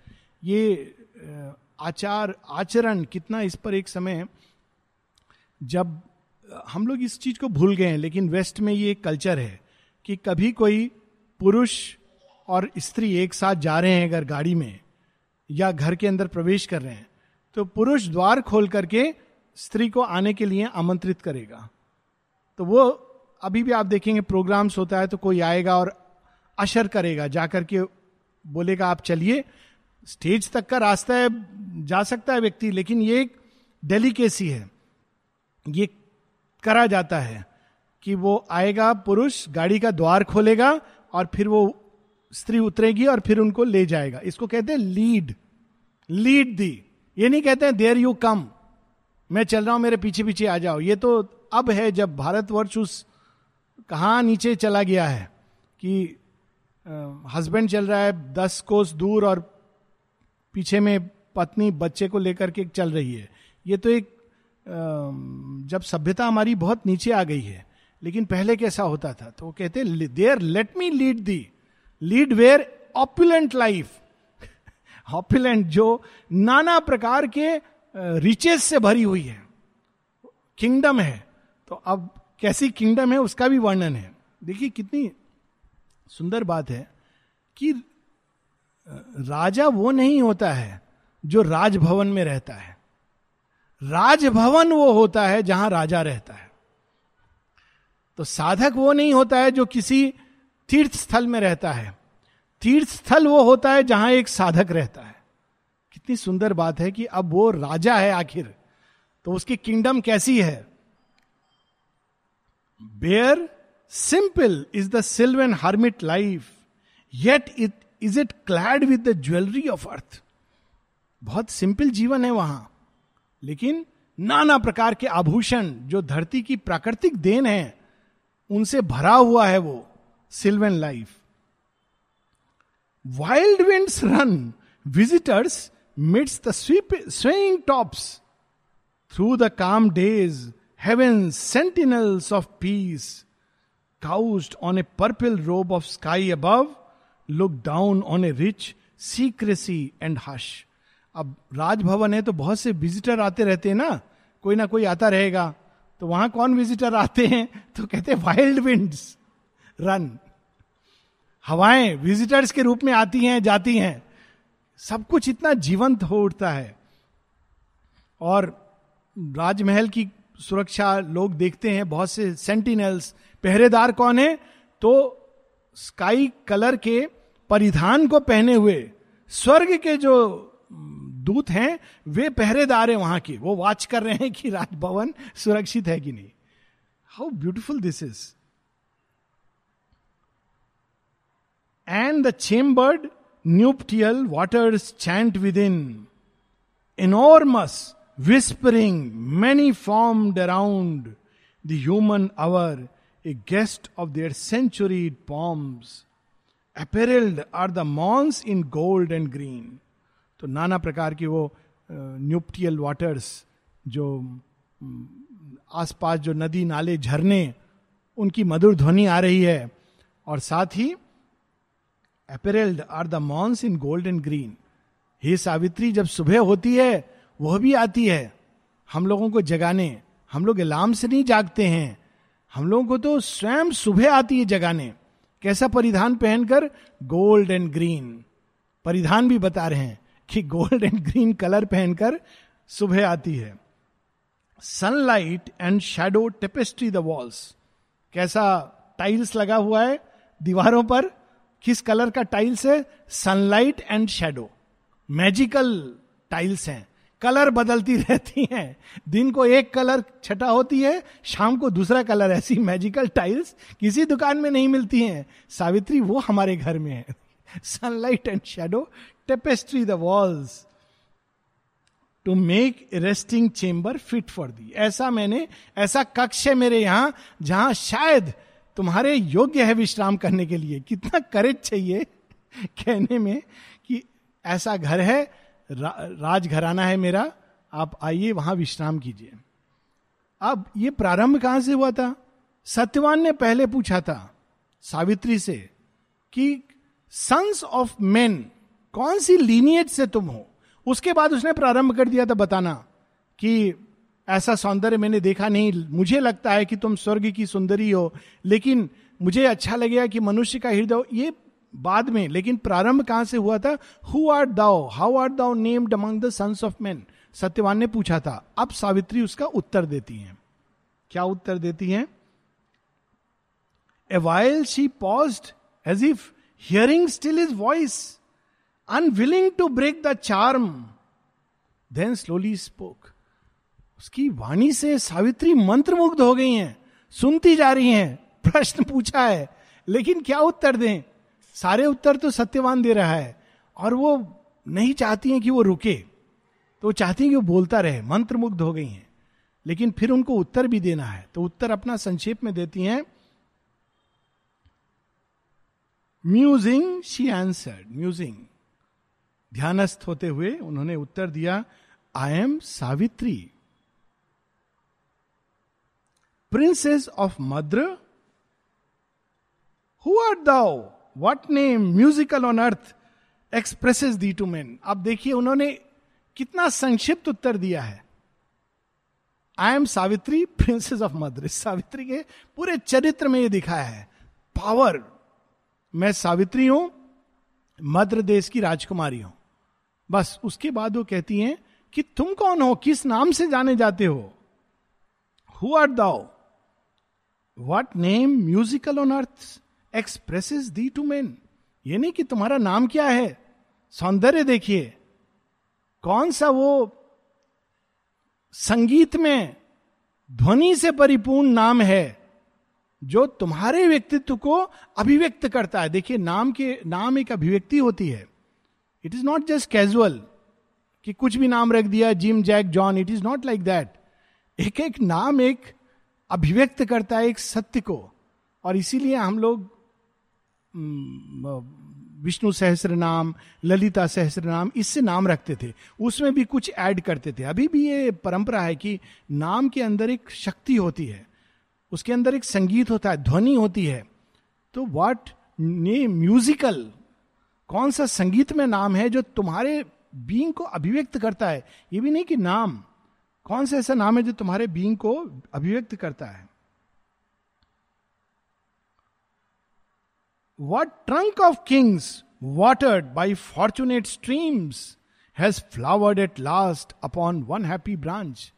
ये 0.45 0.95
आचार, 1.81 2.35
आचरण 2.51 3.03
कितना 3.05 3.41
इस 3.41 3.55
पर 3.55 3.75
एक 3.75 3.89
समय 3.89 4.25
जब, 5.61 6.01
हम 6.69 6.87
लोग 6.87 7.03
इस 7.03 7.19
चीज़ 7.19 7.39
को 7.39 7.49
भूल 7.49 7.77
गए 7.77 7.87
हैं, 7.87 7.99
लेकिन 7.99 8.29
वेस्ट 8.29 8.61
में 8.61 8.73
ये 8.73 8.95
कल्चर 8.95 9.39
है 9.39 9.61
कि 10.05 10.17
कभी 10.17 10.53
कोई 10.53 10.91
पुरुष 11.41 11.73
और 12.49 12.71
स्त्री 12.79 13.15
एक 13.17 13.35
साथ 13.35 13.55
जा 13.55 13.79
रहे 13.81 13.93
हैं 13.93 14.09
अगर 14.09 14.25
गाड़ी 14.25 14.55
में 14.55 14.79
या 15.51 15.71
घर 15.73 15.95
के 15.95 16.07
अंदर 16.07 16.27
प्रवेश 16.27 16.67
कर 16.67 16.83
रहे 16.83 16.95
हैं 16.95 17.07
तो 17.57 17.65
पुरुष 17.65 18.07
द्वार 18.07 18.41
खोल 18.41 18.69
करके 18.69 19.05
स्त्री 19.57 19.89
को 19.91 20.01
आने 20.01 20.33
के 20.35 20.47
लिए 20.47 20.69
आमंत्रित 20.75 21.23
करेगा। 21.23 21.69
तो 22.59 22.65
वो, 22.65 22.83
अभी 23.43 23.63
भी 23.63 23.73
आप 23.73 23.87
देखेंगे 23.87 24.21
प्रोग्राम्स 24.21 24.79
होता 24.79 25.01
है 25.01 25.07
तो 25.07 25.17
कोई 25.17 25.41
आएगा 25.41 25.79
और 25.79 25.93
अशर 26.59 26.89
करेगा, 26.89 27.27
जाकर 27.27 27.65
के 27.65 27.81
बोलेगा, 28.45 28.87
आप 28.87 29.01
चलिए। 29.01 29.45
स्टेज 30.07 30.51
तक 30.51 30.67
का 30.67 30.79
रास्ता 30.79 31.15
है, 31.15 31.29
जा 31.87 32.03
सकता 32.03 32.33
है 32.33 32.41
व्यक्ति, 32.41 32.71
लेकिन 32.71 33.03
ये 33.03 33.21
एक 33.21 33.37
डेलीकेसी 33.83 34.49
है। 34.49 34.78
ये 35.67 35.87
करा 36.63 36.87
जाता 36.87 37.19
है 37.21 37.45
कि 38.03 38.15
वो 38.15 38.45
आएगा, 38.51 38.93
पुरुष 38.95 39.49
गाड़ी 39.49 39.79
का 39.79 39.91
द्वार 39.91 40.25
खोलेगा 40.25 40.71
और 41.13 41.29
फिर 41.35 41.49
वो 41.49 41.61
स्त्री 42.33 42.59
उतरेगी 42.59 43.07
और 43.07 43.21
फिर 43.21 43.39
उनको 43.39 43.65
ले 43.65 43.85
जाएगा। 43.87 44.21
इसको 44.25 44.47
कहते 44.47 44.73
हैं 44.73 44.79
लीड 44.79 45.35
लीड 46.09 46.57
दी 46.57 46.85
ये 47.17 47.29
नहीं 47.29 47.43
कहते 47.43 47.67
हैं 47.67 47.77
देर 47.77 47.99
यू 47.99 48.13
कम 48.17 48.47
मैं 49.31 49.45
चल 49.45 49.65
रहा 49.65 49.75
हूँ, 49.75 49.83
मेरे 49.83 49.97
पीछे 49.97 50.25
पीछे 50.25 50.47
आ 50.47 50.57
जाओ। 50.59 50.81
ये 50.81 50.97
तो 50.97 51.17
अब 51.53 51.71
है, 51.71 51.91
जब 51.93 52.17
भारतवर्ष 52.17 52.77
उस 52.79 53.05
कहा 53.89 54.21
नीचे 54.23 54.55
चला 54.57 54.83
गया 54.83 55.07
है 55.07 55.31
कि 55.83 56.17
हस्बैंड 57.33 57.69
चल 57.71 57.87
रहा 57.87 58.01
है, 58.01 58.13
दस 58.35 58.61
कोस 58.61 58.93
दूर 58.93 59.25
और 59.27 59.41
पीछे 60.55 60.81
में 60.81 61.09
पत्नी, 61.35 61.71
बच्चे 61.73 62.09
को 62.09 62.19
लेकर 62.19 62.51
के 62.51 62.65
चल 62.67 62.93
रही 62.93 63.15
है। 63.15 63.29
ये 63.67 63.77
तो 63.77 63.91
एक 63.91 64.17
जब 64.69 65.83
सभ्यता 65.83 66.27
हमारी 66.27 66.55
बहुत 66.55 66.87
नीचे 66.87 67.13
आ 67.13 67.23
गई 67.25 67.41
है, 67.41 67.67
लेकिन 68.03 68.25
पहले 68.25 68.57
कैसा 68.57 68.83
होता 68.83 69.13
था 69.13 69.31
तो 69.31 69.47
वो 69.47 69.53
कहते 69.53 69.85
there 70.09 70.39
let 70.39 70.77
me 70.77 70.91
lead 70.91 71.21
thee 71.21 71.49
lead 72.03 72.33
where 72.33 72.67
opulent 72.97 73.55
life 73.55 73.99
opulent 75.09 75.67
जो 75.67 76.03
नाना 76.33 76.79
प्रकार 76.79 77.27
के 77.27 77.57
रिचेस 77.95 78.65
से 78.65 78.79
भरी 78.79 79.03
हुई 79.03 79.23
है। 79.23 79.43
किंगडम 80.59 81.01
है। 81.01 81.27
तो 81.69 81.75
अब 81.75 82.09
कैसी 82.41 82.71
किंगडम 82.71 83.13
है, 83.13 83.19
उसका 83.19 83.49
भी 83.49 83.59
वर्णन 83.59 83.97
है। 83.97 84.11
देखिए 84.45 84.69
कितनी 84.71 85.11
सुंदर 86.11 86.45
बात 86.45 86.71
है 86.71 86.87
कि 87.57 87.73
राजा 89.21 89.67
वो 89.69 89.91
नहीं 89.91 90.21
होता 90.23 90.53
है 90.53 90.81
जो 91.25 91.43
राजभवन 91.43 92.07
में 92.07 92.25
रहता 92.25 92.55
है। 92.55 92.78
राजभवन 93.83 94.73
वो 94.73 94.93
होता 94.93 95.27
है 95.27 95.43
जहाँ 95.43 95.71
राजा 95.71 96.03
रहता 96.03 96.35
है। 96.35 96.51
तो 98.19 98.25
साधक 98.25 98.73
वो 98.77 98.93
नहीं 98.93 99.13
होता 99.15 99.39
है 99.39 99.51
जो 99.51 99.65
किसी 99.67 100.15
तीर्थ 100.69 100.97
स्थल 100.97 101.27
में 101.27 101.41
रहता 101.41 101.73
है। 101.73 101.97
तीर्थ 102.63 102.89
स्थल 102.89 103.27
वो 103.27 103.43
होता 103.43 103.73
है 103.73 103.83
जहाँ 103.83 104.11
एक 104.11 104.29
साधक 104.29 104.71
रहता 104.71 105.03
है। 105.03 105.15
कितनी 105.93 106.17
सुंदर 106.17 106.53
बात 106.53 106.81
है 106.81 106.91
कि 106.93 107.05
अब 107.05 107.31
वो 107.31 107.51
राजा 107.51 107.97
है 107.97 108.11
आखिर 108.11 108.55
तो 109.25 109.33
उसकी 109.33 109.57
किंगडम 109.57 110.01
कैसी 110.01 110.41
है? 110.43 110.67
Bare 112.83 113.49
simple 113.89 114.65
is 114.75 114.89
the 114.91 115.01
sylvan 115.01 115.41
and 115.41 115.55
hermit 115.55 116.03
life 116.03 116.51
yet 117.15 117.55
it 117.59 117.73
is 118.03 118.21
it 118.21 118.33
clad 118.47 118.85
with 118.85 119.09
the 119.09 119.13
jewellery 119.13 119.69
of 119.69 119.89
earth 119.89 120.23
बहुत 121.23 121.51
सिंपल 121.51 121.91
जीवन 121.91 122.25
है 122.25 122.31
वहाँ। 122.31 122.78
लेकिन 123.43 123.85
नाना 124.19 124.59
प्रकार 124.59 124.95
के 124.95 125.07
आभूषण 125.07 125.69
जो 125.89 126.03
धरती 126.03 126.43
की 126.43 126.57
प्राकृतिक 126.57 127.17
देन 127.17 127.47
है, 127.47 127.79
उनसे 128.51 128.81
भरा 128.81 129.15
हुआ 129.15 129.47
है 129.47 129.59
वो 129.59 129.87
sylvan 130.33 130.73
life. 130.73 131.09
Wild 133.05 133.63
winds 133.67 134.03
run 134.05 134.53
visitors 134.87 135.71
mitts 135.99 136.41
the 136.47 136.51
sweep 136.51 136.95
swing 137.11 137.59
tops 137.67 138.21
through 139.13 139.37
the 139.37 139.49
calm 139.49 139.91
days 139.91 140.51
heaven 140.81 141.31
sentinels 141.31 142.33
of 142.33 142.47
peace 142.61 143.25
couched 144.03 144.55
on 144.63 144.79
a 144.79 144.83
purple 144.99 145.39
robe 145.39 145.73
of 145.73 145.85
sky 145.85 146.31
above 146.31 146.75
look 147.29 147.53
down 147.65 148.03
on 148.03 148.25
a 148.25 148.31
rich 148.33 148.75
secrecy 148.99 149.81
and 150.03 150.19
hush 150.27 150.67
अब 151.19 151.37
राजभवन 151.55 152.15
है 152.15 152.23
तो 152.23 152.33
बहुत 152.33 152.61
से 152.61 152.73
visitor 152.73 153.21
आते 153.21 153.45
रहते 153.45 153.69
हैं 153.69 153.77
ना। 153.77 154.01
कोई 154.43 154.57
ना 154.57 154.67
कोई 154.67 154.85
आता 154.85 155.09
रहेगा। 155.09 155.55
तो 156.01 156.07
वहाँ 156.07 156.31
कौन 156.31 156.55
विजिटर 156.55 156.95
आते 156.95 157.27
हैं? 157.27 157.49
तो 157.77 157.87
कहते 157.87 158.13
हैं 158.13 158.23
वाइल्ड 158.23 158.59
विंड्स 158.59 159.19
रन 159.81 160.19
हवाएँ 161.47 161.95
विजिटर्स 161.95 162.51
के 162.51 162.63
रूप 162.63 162.85
में 162.85 162.93
आती 162.93 163.25
हैं, 163.25 163.43
जाती 163.43 163.79
हैं। 163.79 164.03
सब 164.79 165.07
कुछ 165.07 165.29
इतना 165.29 165.53
जीवंत 165.53 166.03
हो 166.03 166.23
उठता 166.23 166.51
है। 166.51 166.77
और 168.21 168.69
राजमहल 169.19 169.89
की 169.89 170.09
सुरक्षा 170.39 170.99
लोग 170.99 171.33
देखते 171.35 171.71
हैं, 171.71 171.89
बहुत 171.89 172.11
से 172.11 172.35
सेंटिनल्स 172.35 173.15
पहरेदार 173.43 173.93
कौन 173.93 174.19
है? 174.19 174.39
तो 174.83 175.15
स्काई 175.75 176.33
कलर 176.49 176.77
के 176.77 177.09
परिधान 177.51 178.09
को 178.09 178.21
पहने 178.21 178.55
हुए, 178.55 178.91
स्वर्ग 179.29 179.77
के 179.77 179.97
जो 179.97 180.45
दूत 181.29 181.51
हैं, 181.51 181.79
वे 182.09 182.29
पहरेदार 182.31 182.91
हैं 182.91 182.97
वहाँ 182.97 183.21
के। 183.21 183.37
वो 183.39 183.55
वॉच 183.57 183.85
कर 183.85 184.03
रहे 184.03 184.15
हैं 184.15 184.33
कि 184.33 184.51
राजभवन 184.51 185.15
सुरक्षित 185.37 185.89
है 185.89 186.01
कि 186.01 186.13
नहीं। 186.13 186.31
How 187.13 187.31
beautiful 187.31 187.81
this 187.81 188.03
is 188.03 188.27
and 191.89 192.27
the 192.27 192.31
chambered 192.31 193.07
nuptial 193.45 194.25
waters 194.27 194.93
chant 195.01 195.37
within 195.59 195.79
enormous 196.99 197.77
whispering 198.19 199.13
many 199.43 199.71
form 199.73 200.31
around 200.41 201.09
the 201.65 201.73
human 201.73 202.29
hour 202.39 202.87
a 203.25 203.35
guest 203.49 203.91
of 203.99 204.09
their 204.11 204.33
century 204.33 205.09
palms 205.29 206.05
apparelled 206.77 207.41
are 207.55 207.71
the 207.71 207.87
morns 207.93 208.45
in 208.47 208.63
gold 208.77 209.13
and 209.13 209.29
green 209.33 209.79
तो 210.41 210.47
नाना 210.47 210.79
प्रकार 210.79 211.15
की 211.15 211.27
वो 211.27 211.57
न्यूप्टियल 211.93 212.79
waters 212.79 213.45
जो 213.89 214.39
आसपास 215.75 216.21
जो 216.21 216.33
नदी 216.33 216.65
नाले 216.65 216.99
झरने, 216.99 217.55
उनकी 218.17 218.45
मधुर 218.45 218.75
ध्वनि 218.75 219.07
आ 219.07 219.21
रही 219.21 219.43
है। 219.43 219.71
और 220.27 220.39
साथ 220.39 220.67
ही 220.75 220.95
apparelled 222.31 222.81
are 222.91 223.07
the 223.07 223.15
morns 223.15 223.65
in 223.65 223.77
gold 223.77 224.07
and 224.07 224.21
green. 224.21 224.57
हे 225.25 225.37
सावित्री, 225.37 225.93
जब 225.93 226.05
सुबह 226.05 226.41
होती 226.41 226.77
है, 226.77 227.21
वह 227.41 227.59
भी 227.59 227.75
आती 227.75 228.07
है। 228.07 228.35
हम 228.93 229.07
लोगों 229.07 229.31
को 229.31 229.41
जगाने। 229.41 230.03
हम 230.33 230.47
लोग 230.47 230.59
अलार्म 230.59 230.93
से 230.93 231.09
नहीं 231.09 231.25
जागते 231.25 231.67
हैं। 231.67 231.99
हम 232.55 232.67
लोगों 232.67 232.87
को 232.87 232.99
तो 232.99 233.21
स्वयं 233.21 233.71
सुबह 233.71 234.15
आती 234.15 234.39
है 234.39 234.45
जगाने। 234.45 234.95
कैसा 235.43 235.69
परिधान 235.69 236.15
पहनकर? 236.15 236.71
Gold 237.03 237.51
and 237.51 237.73
green. 237.73 238.25
परिधान 238.85 239.29
भी 239.29 239.39
बता 239.39 239.69
रहे 239.69 239.81
हैं। 239.81 239.99
कि 240.29 240.43
गोल्ड 240.43 240.85
एंड 240.85 241.01
ग्रीन 241.01 241.33
कलर 241.33 241.65
पहनकर 241.65 242.21
सुबह 242.69 243.09
आती 243.09 243.37
है। 243.37 243.57
Sunlight 244.63 245.51
and 245.61 245.81
shadow 245.81 246.29
tapestry 246.29 246.91
the 246.91 246.97
walls. 246.97 247.57
कैसा 248.13 248.75
टाइल्स 248.99 249.37
लगा 249.37 249.57
हुआ 249.57 249.85
है 249.85 250.01
दीवारों 250.43 250.85
पर? 250.85 251.07
किस 251.63 251.81
कलर 251.81 252.11
का 252.11 252.23
टाइल्स 252.23 252.67
है? 252.67 252.85
Sunlight 253.09 253.81
and 253.81 254.09
shadow. 254.09 254.51
Magical 255.11 255.95
tiles 256.31 256.69
हैं। 256.69 256.89
कलर 257.23 257.51
बदलती 257.51 257.97
रहती 258.03 258.49
हैं। 258.53 258.77
दिन 259.09 259.31
को 259.31 259.47
एक 259.47 259.75
कलर 259.75 260.05
छटा 260.25 260.47
होती 260.47 260.81
है, 260.81 261.03
शाम 261.25 261.57
को 261.57 261.71
दूसरा 261.71 262.03
कलर। 262.03 262.31
ऐसी 262.31 262.57
मैजिकल 262.57 263.09
टाइल्स 263.09 263.57
किसी 263.81 264.05
दुकान 264.05 264.37
में 264.37 264.51
नहीं 264.51 264.69
मिलती 264.69 265.03
हैं। 265.03 265.27
सावित्री, 265.51 266.01
वो 266.01 266.19
हमारे 266.19 266.57
घर 266.57 266.79
में 266.79 266.93
है। 266.93 267.07
Sunlight 267.65 268.29
and 268.29 268.41
shadow 268.45 268.91
tapestry 269.29 269.85
the 269.85 269.91
walls 269.91 270.65
to 272.25 272.35
make 272.35 272.89
resting 272.95 273.51
chamber 273.51 273.99
fit 273.99 274.31
for 274.31 274.51
thee 274.51 274.73
ऐसा 274.77 275.11
मैंने 275.11 275.47
ऐसा 275.79 276.03
कक्ष 276.03 276.47
है 276.49 276.55
मेरे 276.55 276.79
यहाँ 276.79 277.15
जहाँ 277.43 277.73
शायद 277.75 278.33
तुम्हारे 278.77 279.15
योग्य 279.15 279.65
है 279.65 279.75
विश्राम 279.75 280.17
करने 280.17 280.47
के 280.47 280.57
लिए। 280.57 280.81
कितना 280.81 281.19
करेज 281.19 281.57
चाहिए 281.57 282.05
कहने 282.79 283.19
में 283.19 283.43
कि 283.87 284.03
ऐसा 284.45 284.77
घर 284.77 285.01
है 285.01 285.23
रा, 285.71 285.95
राजघराना 285.99 286.85
है 286.87 286.97
मेरा 286.97 287.33
आप 287.73 287.99
आइए 288.03 288.33
वहाँ 288.33 288.55
विश्राम 288.55 288.99
कीजिए। 288.99 289.33
अब 290.41 290.65
ये 290.77 290.91
प्रारंभ 290.91 291.41
कहाँ 291.43 291.61
से 291.61 291.73
हुआ 291.73 291.91
था? 291.91 292.15
सत्यवान 292.65 293.21
ने 293.21 293.33
पहले 293.33 293.67
पूछा 293.67 294.01
था 294.01 294.35
सावित्री 294.83 295.39
से 295.39 295.71
कि 296.33 296.63
सन्स 297.11 297.65
ऑफ़ 297.65 297.95
मेन 298.01 298.51
कौन 298.93 299.19
सी 299.19 299.37
लीनियज 299.37 299.89
से 299.89 300.07
तुम 300.07 300.25
हो? 300.25 300.47
उसके 300.87 301.13
बाद 301.13 301.33
उसने 301.33 301.53
प्रारंभ 301.53 301.97
कर 301.97 302.09
दिया 302.09 302.27
था 302.27 302.35
बताना 302.35 302.73
कि 303.39 303.75
ऐसा 304.29 304.55
सौंदर्य 304.55 304.97
मैंने 304.97 305.21
देखा 305.21 305.49
नहीं। 305.49 305.87
मुझे 305.89 306.21
लगता 306.21 306.53
है 306.53 306.65
कि 306.65 306.77
तुम 306.77 306.97
स्वर्ग 306.97 307.31
की 307.31 307.47
सुंदरी 307.47 307.91
हो, 307.91 308.13
लेकिन 308.45 308.91
मुझे 309.23 309.45
अच्छा 309.45 309.77
लगेगा 309.77 310.07
कि 310.07 310.21
मनुष्य 310.21 310.59
का 310.59 310.69
हृदय 310.69 311.03
ये 311.13 311.33
बाद 311.75 312.11
में, 312.11 312.29
लेकिन 312.29 312.57
प्रारंभ 312.57 313.05
कहाँ 313.05 313.25
से 313.25 313.37
हुआ 313.37 313.59
था? 313.59 313.79
Who 314.15 314.31
are 314.31 314.47
thou 314.47 314.89
how 314.89 315.17
are 315.17 315.29
thou 315.29 315.55
named 315.55 315.95
among 315.95 316.21
the 316.21 316.31
sons 316.31 316.65
of 316.65 316.75
man 316.83 317.05
Satyavan 317.35 317.79
ने 317.79 317.87
पूछा 317.87 318.21
था। 318.21 318.53
अब 318.59 318.71
सावित्री 318.71 319.23
उसका 319.23 319.47
उत्तर 319.47 319.85
देती 319.85 320.19
हैं। 320.19 320.39
क्या 321.11 321.25
उत्तर 321.25 321.59
देती 321.59 321.91
हैं? 321.91 322.09
A 324.11 324.65
she 324.65 324.89
paused 324.89 325.41
as 325.87 326.05
if 326.05 326.31
hearing 326.63 327.09
still 327.09 327.39
his 327.39 327.55
voice 327.55 328.18
unwilling 328.89 329.51
to 329.59 329.69
break 329.69 330.03
the 330.03 330.13
charm 330.13 330.69
then 331.91 332.15
slowly 332.15 332.57
spoke 332.57 333.09
उसकी 333.99 334.29
वाणी 334.29 334.73
से 334.73 334.99
सावित्री 334.99 335.55
मंत्रमुग्ध 335.55 336.21
हो 336.21 336.35
गई 336.35 336.53
हैं, 336.53 336.77
सुनती 337.11 337.55
जा 337.57 337.73
रही 337.73 337.91
हैं, 337.91 338.17
प्रश्न 338.43 338.85
पूछा 338.85 339.27
है, 339.27 339.49
लेकिन 339.89 340.21
क्या 340.21 340.39
उत्तर 340.39 340.77
दें? 340.77 341.03
सारे 341.57 341.87
उत्तर 341.87 342.17
तो 342.17 342.31
सत्यवान 342.31 342.83
दे 342.83 342.93
रहा 342.93 343.13
है, 343.13 343.43
और 343.77 343.95
वो 343.95 344.11
नहीं 344.67 344.93
चाहती 344.95 345.31
हैं 345.31 345.41
कि 345.41 345.51
वो 345.51 345.63
रुके। 345.63 345.95
तो 345.95 346.89
वो 346.89 346.93
चाहती 346.93 347.25
हैं 347.25 347.31
कि 347.31 347.37
वो 347.37 347.43
बोलता 347.43 347.81
रहे, 347.81 348.03
मंत्रमुग्ध 348.03 348.61
हो 348.61 348.73
गई 348.73 348.87
हैं। 348.87 349.07
लेकिन 349.67 349.91
फिर 349.91 350.11
उनको 350.11 350.35
उत्तर 350.35 350.67
भी 350.67 350.81
देना 350.81 351.05
है 351.05 351.27
तो 351.35 351.43
उत्तर 351.43 351.71
अपना 351.71 351.97
संक्षेप 351.97 352.45
में 352.45 352.55
देती 352.55 352.83
हैं। 352.83 353.05
म्यूजिंग 356.25 357.03
शी 357.03 357.29
आंसर्ड 357.31 357.97
म्यूजिंग 357.97 358.37
ध्यानस्थ 359.53 360.07
होते 360.07 360.29
हुए 360.29 360.51
उन्होंने 360.59 360.95
उत्तर 360.97 361.31
दिया 361.31 361.65
I 362.15 362.33
am 362.33 362.59
Savitri 362.59 363.51
princess 366.53 367.09
of 367.09 367.37
Madra 367.41 367.85
who 370.07 370.19
are 370.21 370.43
thou 370.43 370.77
what 371.19 371.51
name 371.51 371.87
musical 371.97 372.45
on 372.45 372.59
earth 372.59 372.95
expresses 373.53 374.15
thee 374.15 374.33
to 374.33 374.47
man 374.47 374.79
आप 374.85 374.97
देखिए, 374.97 375.33
उन्होंने 375.33 375.73
कितना 376.37 376.69
संक्षिप्त 376.69 377.29
उत्तर 377.29 377.57
दिया 377.57 377.83
है। 377.83 378.05
I 379.59 379.75
am 379.75 379.85
Savitri 379.85 380.45
princess 380.45 381.03
of 381.03 381.13
Madra 381.15 381.49
Savitri 381.49 382.05
के 382.05 382.23
पूरे 382.59 382.77
चरित्र 382.79 383.29
में 383.29 383.41
यह 383.41 383.49
दिखाया 383.49 383.83
है। 383.83 384.09
पावर 384.57 385.03
मैं 385.95 386.13
सावित्री 386.13 386.67
हूँ 386.67 386.91
मद्र 387.79 388.23
देश 388.23 388.49
की 388.49 388.61
राजकुमारी 388.61 389.21
हूँ। 389.21 389.33
बस 390.11 390.41
उसके 390.45 390.71
बाद 390.71 390.97
वो 390.97 391.05
कहती 391.05 391.41
हैं 391.41 391.59
कि 391.93 392.03
तुम 392.03 392.35
कौन 392.35 392.63
हो? 392.63 392.75
किस 392.75 393.07
नाम 393.07 393.31
से 393.31 393.47
जाने 393.47 393.77
जाते 393.77 394.05
हो? 394.05 394.33
Who 395.57 395.77
are 395.77 395.91
thou 395.91 396.27
what 397.59 397.97
name 397.97 398.45
musical 398.45 398.99
on 398.99 399.11
earth 399.11 399.63
expresses 399.95 400.67
thee 400.67 400.89
to 400.89 401.03
men 401.03 401.39
ये 401.87 401.99
नहीं 401.99 402.13
कि 402.13 402.23
तुम्हारा 402.23 402.57
नाम 402.59 402.87
क्या 402.87 403.07
है? 403.09 403.57
सौंदर्य 403.91 404.45
देखिए। 404.45 404.95
कौन 406.03 406.31
सा 406.31 406.49
वो 406.49 406.95
संगीत 408.53 409.17
में 409.17 409.57
ध्वनि 410.33 410.77
से 410.77 410.91
परिपूर्ण 410.91 411.49
नाम 411.49 411.83
है 411.83 412.31
जो 413.05 413.27
तुम्हारे 413.27 413.87
व्यक्तित्व 413.87 414.37
को 414.37 414.55
अभिव्यक्त 414.99 415.49
करता 415.49 415.81
है? 415.81 415.89
देखिए, 415.89 416.17
नाम 416.17 416.53
के, 416.53 416.81
नाम 416.87 417.19
एक 417.19 417.33
अभिव्यक्ति 417.33 417.79
होती 417.79 418.09
है। 418.09 418.38
It 419.05 419.15
is 419.15 419.25
not 419.25 419.47
just 419.49 419.71
casual 419.71 420.23
कि 421.05 421.13
कुछ 421.13 421.37
भी 421.37 421.49
नाम 421.49 421.73
रख 421.73 421.85
दिया, 421.85 422.13
Jim, 422.13 422.43
Jack, 422.43 422.71
John 422.71 422.99
it 422.99 423.11
is 423.11 423.23
not 423.23 423.45
like 423.45 423.63
that 423.63 423.93
एक 424.61 424.81
एक 424.81 425.01
नाम 425.01 425.41
एक 425.41 425.61
अभिव्यक्त 426.31 426.85
करता 426.85 427.19
है 427.19 427.27
एक 427.27 427.39
सत्य 427.39 427.81
को। 427.81 428.11
और 428.65 428.77
इसीलिए 428.77 429.15
हम 429.15 429.39
लोग 429.39 429.79
विष्णु 432.21 432.53
सहस्र 432.53 432.91
नाम 432.91 433.35
ललिता 433.65 434.07
सहस्र 434.07 434.45
नाम 434.45 434.71
इससे 434.77 435.01
नाम 435.01 435.29
रखते 435.29 435.57
थे। 435.63 435.73
उसमें 436.01 436.35
भी 436.35 436.45
कुछ 436.45 436.71
ऐड 436.79 437.01
करते 437.01 437.33
थे। 437.33 437.43
अभी 437.43 437.69
भी 437.69 437.89
ये 437.89 438.11
परंपरा 438.11 438.63
है 438.63 438.77
कि 438.77 439.01
नाम 439.31 439.69
के 439.69 439.83
अंदर 439.83 440.11
एक 440.11 440.31
शक्ति 440.31 440.77
होती 440.77 441.07
है। 441.07 441.27
उसके 441.93 442.13
अंदर 442.13 442.35
एक 442.35 442.45
संगीत 442.45 442.91
होता 442.91 443.11
है, 443.11 443.17
ध्वनि 443.17 443.55
होती 443.55 443.87
है। 443.87 444.05
तो 444.75 444.87
व्हाट 444.87 445.31
ने 445.61 446.07
म्यूजिकल 446.07 446.93
कौन 447.69 447.91
सा 447.91 448.07
संगीत 448.07 448.53
में 448.53 448.67
नाम 448.67 448.97
है 448.97 449.09
जो 449.09 449.23
तुम्हारे 449.23 449.85
बींग 450.15 450.55
को 450.55 450.65
अभिव्यक्त 450.65 451.19
करता 451.19 451.49
है? 451.49 451.67
ये 451.93 452.01
भी 452.01 452.11
नहीं 452.11 452.25
कि 452.25 452.37
नाम। 452.37 452.85
कौन 453.45 453.67
सा 453.67 453.77
ऐसा 453.77 453.95
नाम 453.95 454.17
है 454.17 454.23
जो 454.23 454.33
तुम्हारे 454.33 454.67
बींग 454.67 454.97
को 454.97 455.41
अभिव्यक्त 455.55 455.95
करता 455.95 456.27
है? 456.27 456.49
What 460.61 460.89
trunk 461.07 461.41
of 461.41 461.57
kings 461.67 462.25
watered 462.43 463.05
by 463.05 463.35
fortunate 463.35 464.07
streams 464.07 464.99
has 465.39 465.61
flowered 465.61 466.19
at 466.19 466.41
last 466.41 466.93
upon 467.05 467.43
one 467.43 467.65
happy 467.65 467.97
branch 467.97 468.53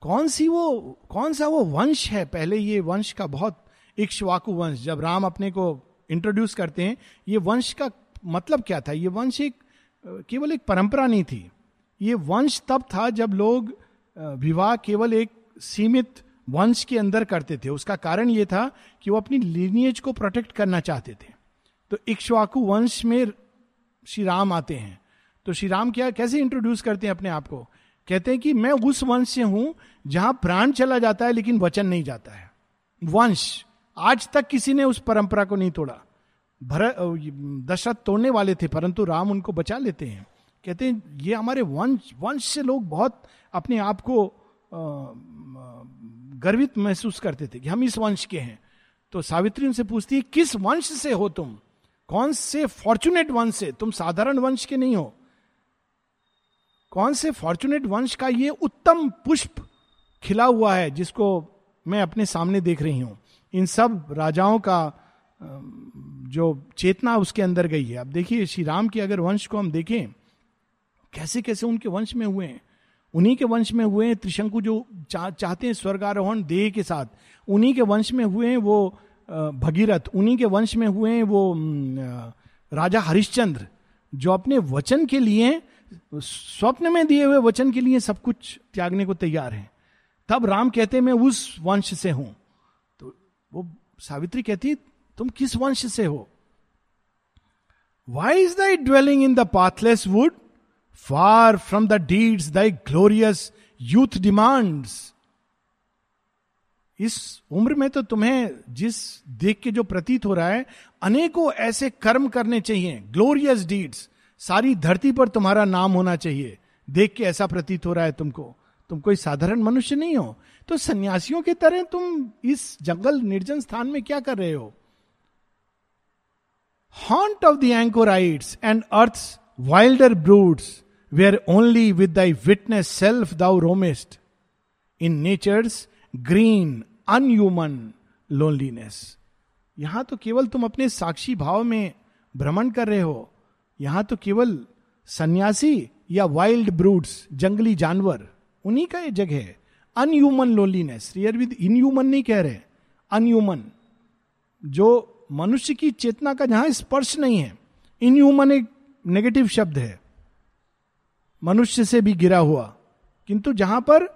कौन 0.00 0.28
सी 0.28 0.48
वो, 0.48 0.80
कौन 1.08 1.32
सा 1.32 1.46
वो 1.46 1.64
वंश 1.64 2.10
है? 2.10 2.24
पहले 2.24 2.56
ये 2.56 2.80
वंश 2.80 3.12
का 3.12 3.26
बहुत 3.26 3.64
इक्ष्वाकु 3.98 4.52
वंश, 4.52 4.78
जब 4.78 5.00
राम 5.00 5.24
अपने 5.26 5.50
को 5.50 5.87
इंट्रोड्यूस 6.10 6.54
करते 6.54 6.82
हैं, 6.82 6.96
ये 7.28 7.36
वंश 7.36 7.72
का 7.72 7.90
मतलब 8.26 8.62
क्या 8.62 8.80
था? 8.80 8.92
ये 8.92 9.08
वंश 9.08 9.40
एक, 9.40 9.54
केवल 10.04 10.52
एक 10.52 10.60
परंपरा 10.68 11.06
नहीं 11.06 11.24
थी। 11.24 11.50
ये 12.00 12.14
वंश 12.14 12.60
तब 12.68 12.82
था 12.94 13.08
जब 13.10 13.34
लोग 13.34 13.76
विवाह 14.16 14.76
केवल 14.76 15.14
एक 15.14 15.30
सीमित 15.60 16.22
वंश 16.48 16.84
के 16.84 16.98
अंदर 16.98 17.24
करते 17.24 17.56
थे। 17.56 17.68
उसका 17.68 17.96
कारण 17.96 18.30
यह 18.30 18.44
था 18.44 18.70
कि 19.02 19.10
वो 19.10 19.16
अपनी 19.16 19.38
लीनियज 19.38 20.00
को 20.00 20.12
प्रोटेक्ट 20.12 20.52
करना 20.52 20.80
चाहते 20.80 21.12
थे। 21.12 21.32
तो 21.90 21.98
इक्ष्वाकु 22.08 22.60
वंश 22.60 23.04
में 23.04 23.26
श्री 24.06 24.24
राम 24.24 24.52
आते 24.52 24.74
हैं। 24.74 25.00
तो 25.46 25.52
श्री 25.52 25.68
राम 25.68 25.90
क्या, 25.90 26.10
कैसे 26.10 26.40
इंट्रोड्यूस 26.40 26.82
करते 26.82 27.06
हैं 27.06 27.14
अपने 27.14 27.28
आप 27.28 27.48
को? 27.48 27.66
कहते 28.08 28.30
हैं 28.30 28.40
कि 28.40 28.52
मैं 28.52 28.70
उस 28.70 29.02
वंश 29.02 29.28
से 29.28 29.42
हूँ 29.42 29.74
जहाँ 30.06 30.32
प्राण 30.32 30.72
चला 30.72 30.98
जाता 30.98 31.26
है 31.26 31.32
लेकिन 31.32 31.58
वचन 31.58 31.86
नहीं 31.86 32.02
जाता 32.02 32.32
है। 32.32 32.50
वंश। 33.02 33.64
आज 33.98 34.28
तक 34.28 34.46
किसी 34.48 34.74
ने 34.74 34.84
उस 34.84 34.98
परंपरा 34.98 35.44
को 35.44 35.56
नहीं 35.56 35.70
तोड़ा। 35.70 35.98
भरत 36.60 36.96
दशरथ 37.70 37.94
तोड़ने 38.06 38.30
वाले 38.30 38.54
थे, 38.54 38.68
परंतु 38.68 39.04
राम 39.04 39.30
उनको 39.30 39.52
बचा 39.52 39.78
लेते 39.78 40.06
हैं। 40.06 40.26
कहते 40.64 40.86
हैं, 40.86 41.02
ये 41.20 41.34
हमारे 41.34 41.62
वंश 41.62 42.10
वंश 42.20 42.44
से 42.44 42.62
लोग 42.62 42.88
बहुत 42.88 43.22
अपने 43.54 43.78
आप 43.78 44.00
को 44.00 44.34
गर्वित 46.42 46.78
महसूस 46.78 47.20
करते 47.20 47.46
थे 47.46 47.60
कि 47.60 47.68
हम 47.68 47.82
इस 47.82 47.98
वंश 47.98 48.24
के 48.24 48.38
हैं। 48.38 48.58
तो 49.12 49.22
सावित्री 49.22 49.66
उनसे 49.66 49.82
पूछती 49.82 50.16
है, 50.16 50.22
किस 50.22 50.56
वंश 50.56 50.92
से 50.92 51.12
हो 51.12 51.28
तुम? 51.28 51.56
कौन 52.08 52.32
से 52.32 52.66
फॉर्चुनेट 52.66 53.30
वंश 53.30 53.54
से? 53.54 53.70
तुम 53.72 53.90
साधारण 53.90 54.38
वंश 54.38 54.64
के 54.64 54.76
नहीं 54.76 54.96
हो। 54.96 55.12
कौन 56.92 57.14
से 57.14 57.30
फॉर्चुनेट 57.30 57.86
वंश 57.86 58.14
का 58.14 58.28
ये 58.28 58.48
उत्तम 58.48 59.08
पुष्प 59.24 59.66
खिला 60.22 60.44
हुआ 60.44 60.74
है 60.74 60.90
जिसको 60.90 61.26
मैं 61.86 62.02
अपने 62.02 62.26
सामने 62.26 62.60
देख 62.60 62.82
रही 62.82 62.98
हूँ? 63.00 63.18
इन 63.54 63.66
सब 63.66 64.06
राजाओं 64.12 64.58
का 64.58 64.80
जो 66.28 66.46
चेतना 66.78 67.16
उसके 67.16 67.42
अंदर 67.42 67.66
गई 67.66 67.84
है। 67.84 67.96
अब 67.96 68.06
देखिए 68.06 68.46
श्री 68.46 68.64
राम 68.64 68.88
के 68.88 69.00
अगर 69.00 69.20
वंश 69.20 69.46
को 69.46 69.58
हम 69.58 69.70
देखें 69.72 70.08
कैसे 71.12 71.42
कैसे 71.42 71.66
उनके 71.66 71.88
वंश 71.88 72.14
में 72.14 72.26
हुए 72.26 72.46
हैं? 72.46 72.60
उन्हीं 73.14 73.36
के 73.36 73.44
वंश 73.44 73.72
में 73.72 73.84
हुए 73.84 74.06
हैं 74.06 74.16
त्रिशंकु 74.16 74.60
जो 74.60 74.84
चा, 75.10 75.30
चाहते 75.30 75.66
हैं 75.66 75.74
स्वर्गारोहण 75.74 76.42
देह 76.44 76.70
के 76.70 76.82
साथ। 76.82 77.06
उन्हीं 77.48 77.74
के 77.74 77.82
वंश 77.82 78.12
में 78.12 78.24
हुए 78.24 78.48
हैं 78.48 78.56
वो 78.56 78.98
भगीरथ। 79.54 80.08
उन्हीं 80.14 80.36
के 80.36 80.44
वंश 80.44 80.76
में 80.76 80.86
हुए 80.86 81.10
हैं 81.10 81.22
वो 81.22 81.54
राजा 82.72 83.00
हरिश्चंद्र 83.00 83.66
जो 84.12 84.32
अपने 84.32 84.58
वचन 84.58 85.06
के 85.06 85.18
लिए 85.18 85.60
स्वप्न 86.14 86.92
में 86.92 87.06
दिए 87.06 87.24
हुए 87.24 87.36
वचन 87.38 87.70
के 87.72 87.80
लिए 87.80 88.00
सब 88.00 88.20
कुछ 88.22 88.58
त्यागने 88.74 89.04
को 89.06 89.14
तैयार 89.14 89.54
है। 89.54 89.70
तब 90.28 90.46
राम 90.46 90.70
कहते 90.70 91.00
मैं 91.00 91.12
उस 91.12 91.56
वंश 91.60 91.94
से 91.94 92.10
हूँ। 92.10 92.34
वो 93.52 93.66
सावित्री 94.00 94.42
कहती 94.42 94.74
तुम 95.18 95.28
किस 95.28 95.56
वंश 95.56 95.86
से 95.86 96.04
हो? 96.04 96.28
Why 98.08 98.42
is 98.42 98.56
thy 98.56 98.76
dwelling 98.76 99.22
in 99.24 99.34
the 99.34 99.46
pathless 99.48 100.06
wood 100.06 100.34
far 100.98 101.56
from 101.58 101.88
the 101.88 101.92
deeds 102.06 102.48
thy 102.48 102.70
glorious 102.70 103.52
youth 103.80 104.18
demands 104.18 105.14
इस 107.00 107.18
उम्र 107.52 107.74
में 107.74 107.88
तो 107.90 108.02
तुम्हें 108.02 108.50
जिस 108.68 108.96
देख 109.28 109.60
के 109.60 109.70
जो 109.70 109.82
प्रतीत 109.82 110.24
हो 110.26 110.34
रहा 110.34 110.48
है, 110.48 110.64
अनेकों 111.02 111.52
ऐसे 111.52 111.90
कर्म 111.90 112.28
करने 112.28 112.60
चाहिए 112.60 112.98
ग्लोरियस 113.10 113.64
डीड्स 113.66 114.08
सारी 114.40 114.74
धरती 114.74 115.12
पर 115.12 115.28
तुम्हारा 115.28 115.64
नाम 115.64 115.92
होना 115.92 116.16
चाहिए, 116.16 116.58
देख 116.88 117.14
के 117.14 117.24
ऐसा 117.24 117.46
प्रतीत 117.46 117.86
हो 117.86 117.92
रहा 117.92 118.04
है 118.04 118.12
तुमको। 118.12 118.54
तुम 118.90 119.00
कोई 119.00 119.16
साधारण 119.16 119.62
मनुष्य 119.62 119.96
नहीं 119.96 120.16
हो। 120.16 120.36
तो 120.68 120.76
सन्यासियों 120.76 121.42
की 121.42 121.54
तरह 121.54 121.82
तुम 121.82 122.30
इस 122.44 122.76
जंगल 122.82 123.20
निर्जन 123.20 123.60
स्थान 123.60 123.86
में 123.86 124.02
क्या 124.02 124.20
कर 124.20 124.38
रहे 124.38 124.52
हो? 124.52 124.72
Haunt 126.96 127.44
of 127.44 127.56
the 127.56 127.64
anchorites 127.64 128.58
and 128.64 128.82
earth 128.92 129.18
wilder 129.60 130.14
broods 130.14 130.84
where 131.12 131.40
only 131.48 131.90
with 131.92 132.12
thy 132.12 132.32
witness 132.46 132.88
self 132.88 133.34
thou 133.34 133.58
roamest 133.58 134.18
in 135.00 135.12
nature's 135.12 135.86
green 136.14 136.82
unhuman 137.08 137.78
loneliness 138.30 139.16
यहाँ 139.78 140.04
तो 140.04 140.16
केवल 140.16 140.46
तुम 140.46 140.64
अपने 140.64 140.88
साक्षी 140.88 141.34
भाव 141.34 141.62
में 141.64 141.92
भ्रमण 142.34 142.70
कर 142.70 142.88
रहे 142.88 143.00
हो। 143.00 143.30
यहाँ 143.80 144.04
तो 144.04 144.16
केवल 144.16 144.58
सन्यासी 145.08 145.90
या 146.10 146.24
वाइल्ड 146.24 146.70
ब्रूड्स 146.70 147.26
जंगली 147.32 147.74
जानवर। 147.74 148.26
उन्हीं 148.68 148.86
का 148.86 149.00
ये 149.00 149.10
जगह 149.10 149.36
है। 149.36 149.56
अनह्यूमन 149.96 150.48
लोनलीनेस 150.48 151.12
विद 151.16 151.52
इनह्यूमन 151.52 152.06
नहीं 152.06 152.22
कह 152.22 152.40
रहे। 152.40 152.58
अनह्यूमन 153.10 153.64
जो 154.64 154.88
मनुष्य 155.32 155.74
की 155.74 155.90
चेतना 155.90 156.34
का 156.34 156.46
जहाँ 156.46 156.68
स्पर्श 156.70 157.18
नहीं 157.18 157.38
है। 157.38 157.56
इनह्यूमन 158.02 158.52
एक 158.52 158.66
नेगेटिव 159.06 159.48
शब्द 159.48 159.78
है। 159.78 160.00
मनुष्य 161.44 161.84
से 161.84 162.00
भी 162.00 162.12
गिरा 162.12 162.38
हुआ। 162.38 162.74
किंतु 163.28 163.52
जहाँ 163.52 163.80
पर 163.80 164.06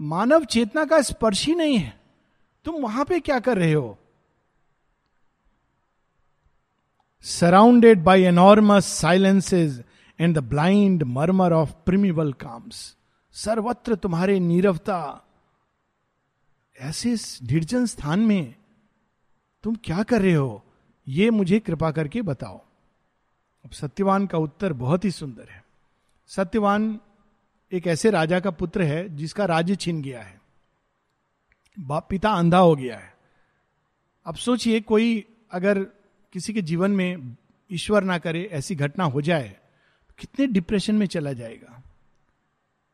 मानव 0.00 0.44
चेतना 0.44 0.84
का 0.84 1.00
स्पर्श 1.02 1.46
ही 1.46 1.54
नहीं 1.54 1.78
है, 1.78 2.00
तुम 2.64 2.74
वहाँ 2.74 3.04
पे 3.04 3.20
क्या 3.20 3.38
कर 3.40 3.58
रहे 3.58 3.72
हो? 3.72 3.98
Surrounded 7.22 8.04
by 8.04 8.22
enormous 8.22 8.86
silences 8.86 9.82
and 10.20 10.38
the 10.38 10.42
blind 10.44 11.02
murmur 11.02 11.52
of 11.52 11.72
primeval 11.86 12.32
calms 12.32 12.96
सर्वत्र 13.34 13.94
तुम्हारे 13.94 14.38
नीरवता, 14.40 15.24
ऐसे 16.80 17.14
निर्जन 17.42 17.86
स्थान 17.86 18.20
में 18.20 18.54
तुम 19.64 19.76
क्या 19.84 20.02
कर 20.02 20.22
रहे 20.22 20.34
हो? 20.34 20.64
ये 21.08 21.30
मुझे 21.30 21.60
कृपा 21.60 21.90
करके 21.90 22.22
बताओ। 22.22 22.58
अब 23.64 23.70
सत्यवान 23.70 24.26
का 24.26 24.38
उत्तर 24.38 24.72
बहुत 24.72 25.04
ही 25.04 25.10
सुंदर 25.10 25.48
है। 25.48 25.64
सत्यवान 26.26 27.00
एक 27.72 27.86
ऐसे 27.86 28.10
राजा 28.10 28.40
का 28.40 28.50
पुत्र 28.50 28.82
है 28.82 29.16
जिसका 29.16 29.44
राज्य 29.44 29.76
छीन 29.76 30.02
गया 30.02 30.22
है। 30.22 30.40
बाप, 31.78 32.06
पिता 32.10 32.30
अंधा 32.30 32.58
हो 32.58 32.74
गया 32.76 32.98
है। 32.98 33.14
अब 34.26 34.34
सोचिए, 34.34 34.80
कोई 34.80 35.24
अगर 35.52 35.82
किसी 36.32 36.52
के 36.52 36.62
जीवन 36.62 36.90
में 36.90 37.36
ईश्वर 37.70 38.04
ना 38.04 38.18
करे, 38.18 38.42
ऐसी 38.42 38.74
घटना 38.74 39.04
हो 39.04 39.20
जाए 39.20 39.48
तो 40.08 40.14
कितने 40.18 40.46
डिप्रेशन 40.46 40.94
में 40.94 41.06
चला 41.06 41.32
जाएगा। 41.32 41.82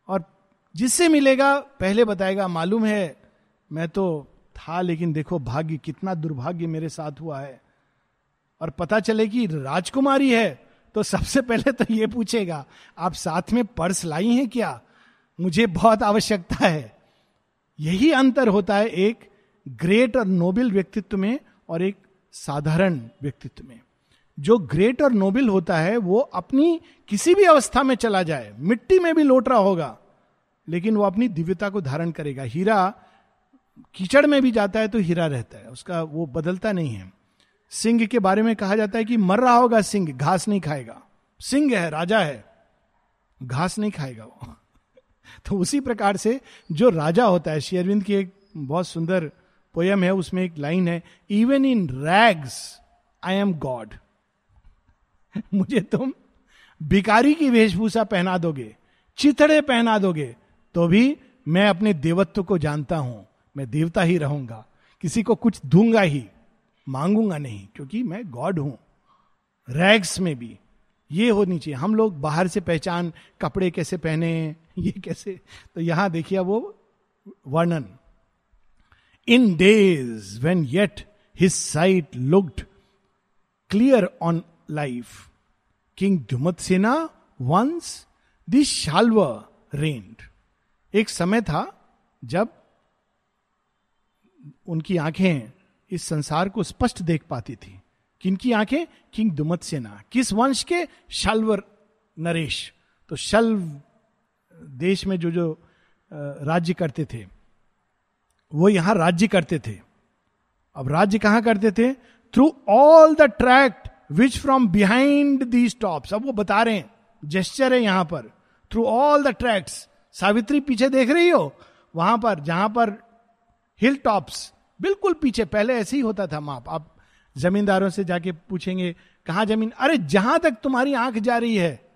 और 0.08 0.24
जिससे 0.74 1.08
मिलेगा, 1.08 1.58
पहले 1.58 2.04
बताएगा, 2.04 2.48
मालूम 2.48 2.84
है, 2.84 3.16
मैं 3.70 3.88
तो 3.88 4.26
था, 4.56 4.80
लेकिन 4.80 5.12
देखो 5.12 5.38
भाग्य 5.38 5.76
कितना 5.76 6.14
दुर्भाग्य 6.14 6.66
मेरे 6.66 6.88
साथ 6.88 7.20
हुआ 7.20 7.40
है। 7.40 7.60
और 8.60 8.70
पता 8.70 9.00
चले 9.00 9.26
कि 9.28 9.46
राजकुमारी 9.46 10.32
है 10.32 10.66
तो 10.94 11.02
सबसे 11.02 11.40
पहले 11.40 11.72
तो 11.72 11.84
ये 11.90 12.06
पूछेगा, 12.06 12.64
आप 12.98 13.12
साथ 13.12 13.52
में 13.52 13.64
पर्स 13.66 14.04
लाई 14.04 14.28
हैं 14.28 14.48
क्या? 14.48 14.80
मुझे 15.38 15.66
बहुत 15.66 16.02
आवश्यकता 16.02 16.66
है। 16.66 16.96
यही 17.78 18.10
अंतर 18.12 18.48
होता 18.48 18.76
है 18.76 18.88
एक 18.88 19.28
ग्रेट 19.66 20.16
और 20.16 20.26
नोबल 20.26 20.70
व्यक्तित्व 20.72 21.16
में 21.16 21.38
और 21.68 21.82
एक 21.82 21.96
साधारण 22.34 23.00
व्यक्तित्व 23.22 23.64
में। 23.64 23.80
जो 24.38 24.58
ग्रेट 24.58 25.02
और 25.02 25.12
नोबल 25.12 25.48
होता 25.48 25.76
है, 25.78 25.96
वो 25.96 26.18
अपनी 26.18 26.80
किसी 27.08 27.34
भी 27.34 27.44
अवस्था 27.44 27.82
में 27.82 27.94
चला 27.94 28.22
जाए, 28.22 28.54
मिट्टी 28.58 28.98
में 28.98 29.14
भी 29.14 29.22
लोट 29.22 29.48
रहा 29.48 29.58
होगा, 29.58 29.96
लेकिन 30.68 30.96
वो 30.96 31.04
अपनी 31.04 31.28
दिव्यता 31.28 31.70
को 31.70 31.80
धारण 31.80 32.10
करेगा। 32.10 32.42
हीरा 32.42 32.94
कीचड़ 33.94 34.26
में 34.26 34.40
भी 34.42 34.50
जाता 34.50 34.80
है 34.80 34.88
तो 34.88 34.98
हीरा 34.98 35.26
रहता 35.26 35.58
है, 35.58 35.68
उसका 35.68 36.02
वो 36.02 36.26
बदलता 36.26 36.72
नहीं 36.72 36.94
है। 36.94 37.12
सिंह 37.72 38.06
के 38.06 38.18
बारे 38.18 38.42
में 38.42 38.54
कहा 38.56 38.76
जाता 38.76 38.98
है 38.98 39.04
कि 39.04 39.16
मर 39.16 39.40
रहा 39.40 39.56
होगा 39.56 39.80
सिंह, 39.80 40.12
घास 40.12 40.48
नहीं 40.48 40.60
खाएगा। 40.60 41.02
सिंह 41.40 41.76
है, 41.76 41.90
राजा 41.90 42.18
है, 42.18 42.44
घास 43.42 43.78
नहीं 43.78 43.90
खाएगा 43.90 44.24
वो। 44.24 44.54
तो 45.46 45.58
उसी 45.58 45.80
प्रकार 45.80 46.16
से 46.16 46.40
जो 46.72 46.88
राजा 46.90 47.24
होता 47.24 47.50
है 47.50 47.60
शेरविंद 47.60 48.02
की 48.04 48.14
एक 48.14 48.32
बहुत 48.56 48.86
सुंदर 48.86 49.30
पोयम 49.74 50.04
है, 50.04 50.14
उसमें 50.14 50.42
एक 50.42 50.58
लाइन 50.58 50.88
है 50.88 51.02
even 51.30 51.64
in 51.64 51.88
rags 51.90 52.80
I 53.22 53.34
am 53.34 53.52
god 53.54 53.94
मुझे 55.54 55.80
तुम 55.80 56.12
भिकारी 56.80 57.34
की 57.34 57.50
वेशभूषा 57.50 58.04
पहना 58.04 58.36
दोगे 58.38 58.74
चितड़े 59.18 59.60
पहना 59.60 59.98
दोगे 59.98 60.34
तो 60.74 60.86
भी 60.88 61.16
मैं 61.46 61.68
अपने 61.68 61.92
देवत्व 61.94 62.42
को 62.42 62.58
जानता 62.58 62.96
हूँ, 62.96 63.26
मैं 63.56 63.68
देवता 63.70 64.02
ही 64.02 64.16
रहूँगा, 64.18 64.64
किसी 65.04 65.22
को 65.22 65.34
कुछ 65.34 65.60
दूँगा 65.66 66.00
ही, 66.00 66.24
मांगूँगा 66.86 67.38
नहीं, 67.38 67.66
क्योंकि 67.76 68.02
मैं 68.02 68.22
गॉड 68.30 68.58
हूँ। 68.58 68.76
रैग्स 69.68 70.18
में 70.20 70.34
भी 70.38 70.58
ये 71.10 71.28
होनी 71.30 71.58
चाहिए, 71.58 71.76
हम 71.76 71.94
लोग 71.94 72.20
बाहर 72.20 72.48
से 72.48 72.60
पहचान, 72.60 73.12
कपड़े 73.40 73.70
कैसे 73.70 73.96
पहने, 73.96 74.56
ये 74.78 74.92
कैसे 75.04 75.38
तो 75.74 75.80
यहाँ 75.80 76.10
देखिए 76.10 76.38
वो 76.38 76.58
वर्णन। 77.46 77.84
In 79.28 79.54
days 79.56 80.40
when 80.40 80.64
yet 80.64 81.00
his 81.36 81.52
sight 81.52 82.16
looked 82.16 82.62
clear 83.70 84.08
on 84.22 84.42
life 84.70 85.30
king 85.96 86.18
Dyumatsena 86.58 87.08
once 87.40 88.06
this 88.50 88.68
शाल्वर 88.68 89.78
red 89.78 90.22
एक 90.94 91.08
समय 91.08 91.42
था 91.42 91.62
जब 92.24 92.48
उनकी 94.66 94.96
आँखें 94.96 95.52
इस 95.90 96.02
संसार 96.02 96.48
को 96.48 96.62
स्पष्ट 96.62 97.02
देख 97.02 97.22
पाती 97.22 97.56
थी 97.56 97.80
किनकी 98.20 98.52
आँखें 98.52 98.86
किंग 99.12 99.32
दुमत 99.32 99.62
सेना 99.62 100.02
किस 100.12 100.32
वंश 100.32 100.62
के 100.62 100.86
शल्वर 101.10 101.62
नरेश। 102.18 102.72
तो 103.08 103.16
शल्व 103.16 103.80
देश 104.78 105.06
में 105.06 105.16
जो 105.20 105.30
जो 105.30 105.58
राज्य 106.16 106.74
करते 106.74 107.04
थे, 107.04 107.26
वो 108.54 108.68
यहाँ 108.68 108.94
राज्य 108.94 109.26
करते 109.28 109.58
थे। 109.58 109.78
अब 110.76 110.88
राज्य 110.88 111.18
कहाँ 111.18 111.42
करते 111.42 111.72
थे? 111.72 111.92
Through 112.34 112.48
all 112.68 113.14
the 113.14 113.22
tract 113.22 113.85
which 114.12 114.38
from 114.38 114.68
behind 114.68 115.44
thee 115.44 115.68
stops 115.68 116.14
अब 116.14 116.26
वो 116.26 116.32
बता 116.32 116.62
रहे 116.62 116.74
हैं 116.74 116.94
जेस्चर 117.24 117.72
है 117.72 117.80
यहाँ 117.80 118.04
पर 118.04 118.32
through 118.72 118.84
all 118.84 119.22
the 119.22 119.28
tracks 119.28 119.88
Savitri 120.12 120.60
पीछे 120.60 120.88
देख 120.88 121.10
रही 121.10 121.28
हो? 121.28 121.52
वहाँ 121.96 122.18
पर, 122.18 122.40
जहाँ 122.40 122.68
पर 122.68 122.90
हिल 123.80 123.96
टॉप्स 123.96 124.52
बिल्कुल 124.82 125.12
पीछे, 125.12 125.44
पहले 125.44 125.74
ऐसे 125.74 125.96
ही 125.96 126.02
होता 126.02 126.26
था 126.26 126.40
माप। 126.40 126.68
आप 126.68 126.96
जमींदारों 127.36 127.90
से 127.90 128.04
जाके 128.04 128.32
पूछेंगे, 128.32 128.96
कहा 129.26 129.44
ज़मीन? 129.44 129.70
अरे, 129.70 129.98
जहाँ 129.98 130.38
तक 130.38 130.50
तुम्हारी 130.62 130.94
आँख 130.94 131.18
जा 131.18 131.38
रही 131.38 131.56
है, 131.56 131.88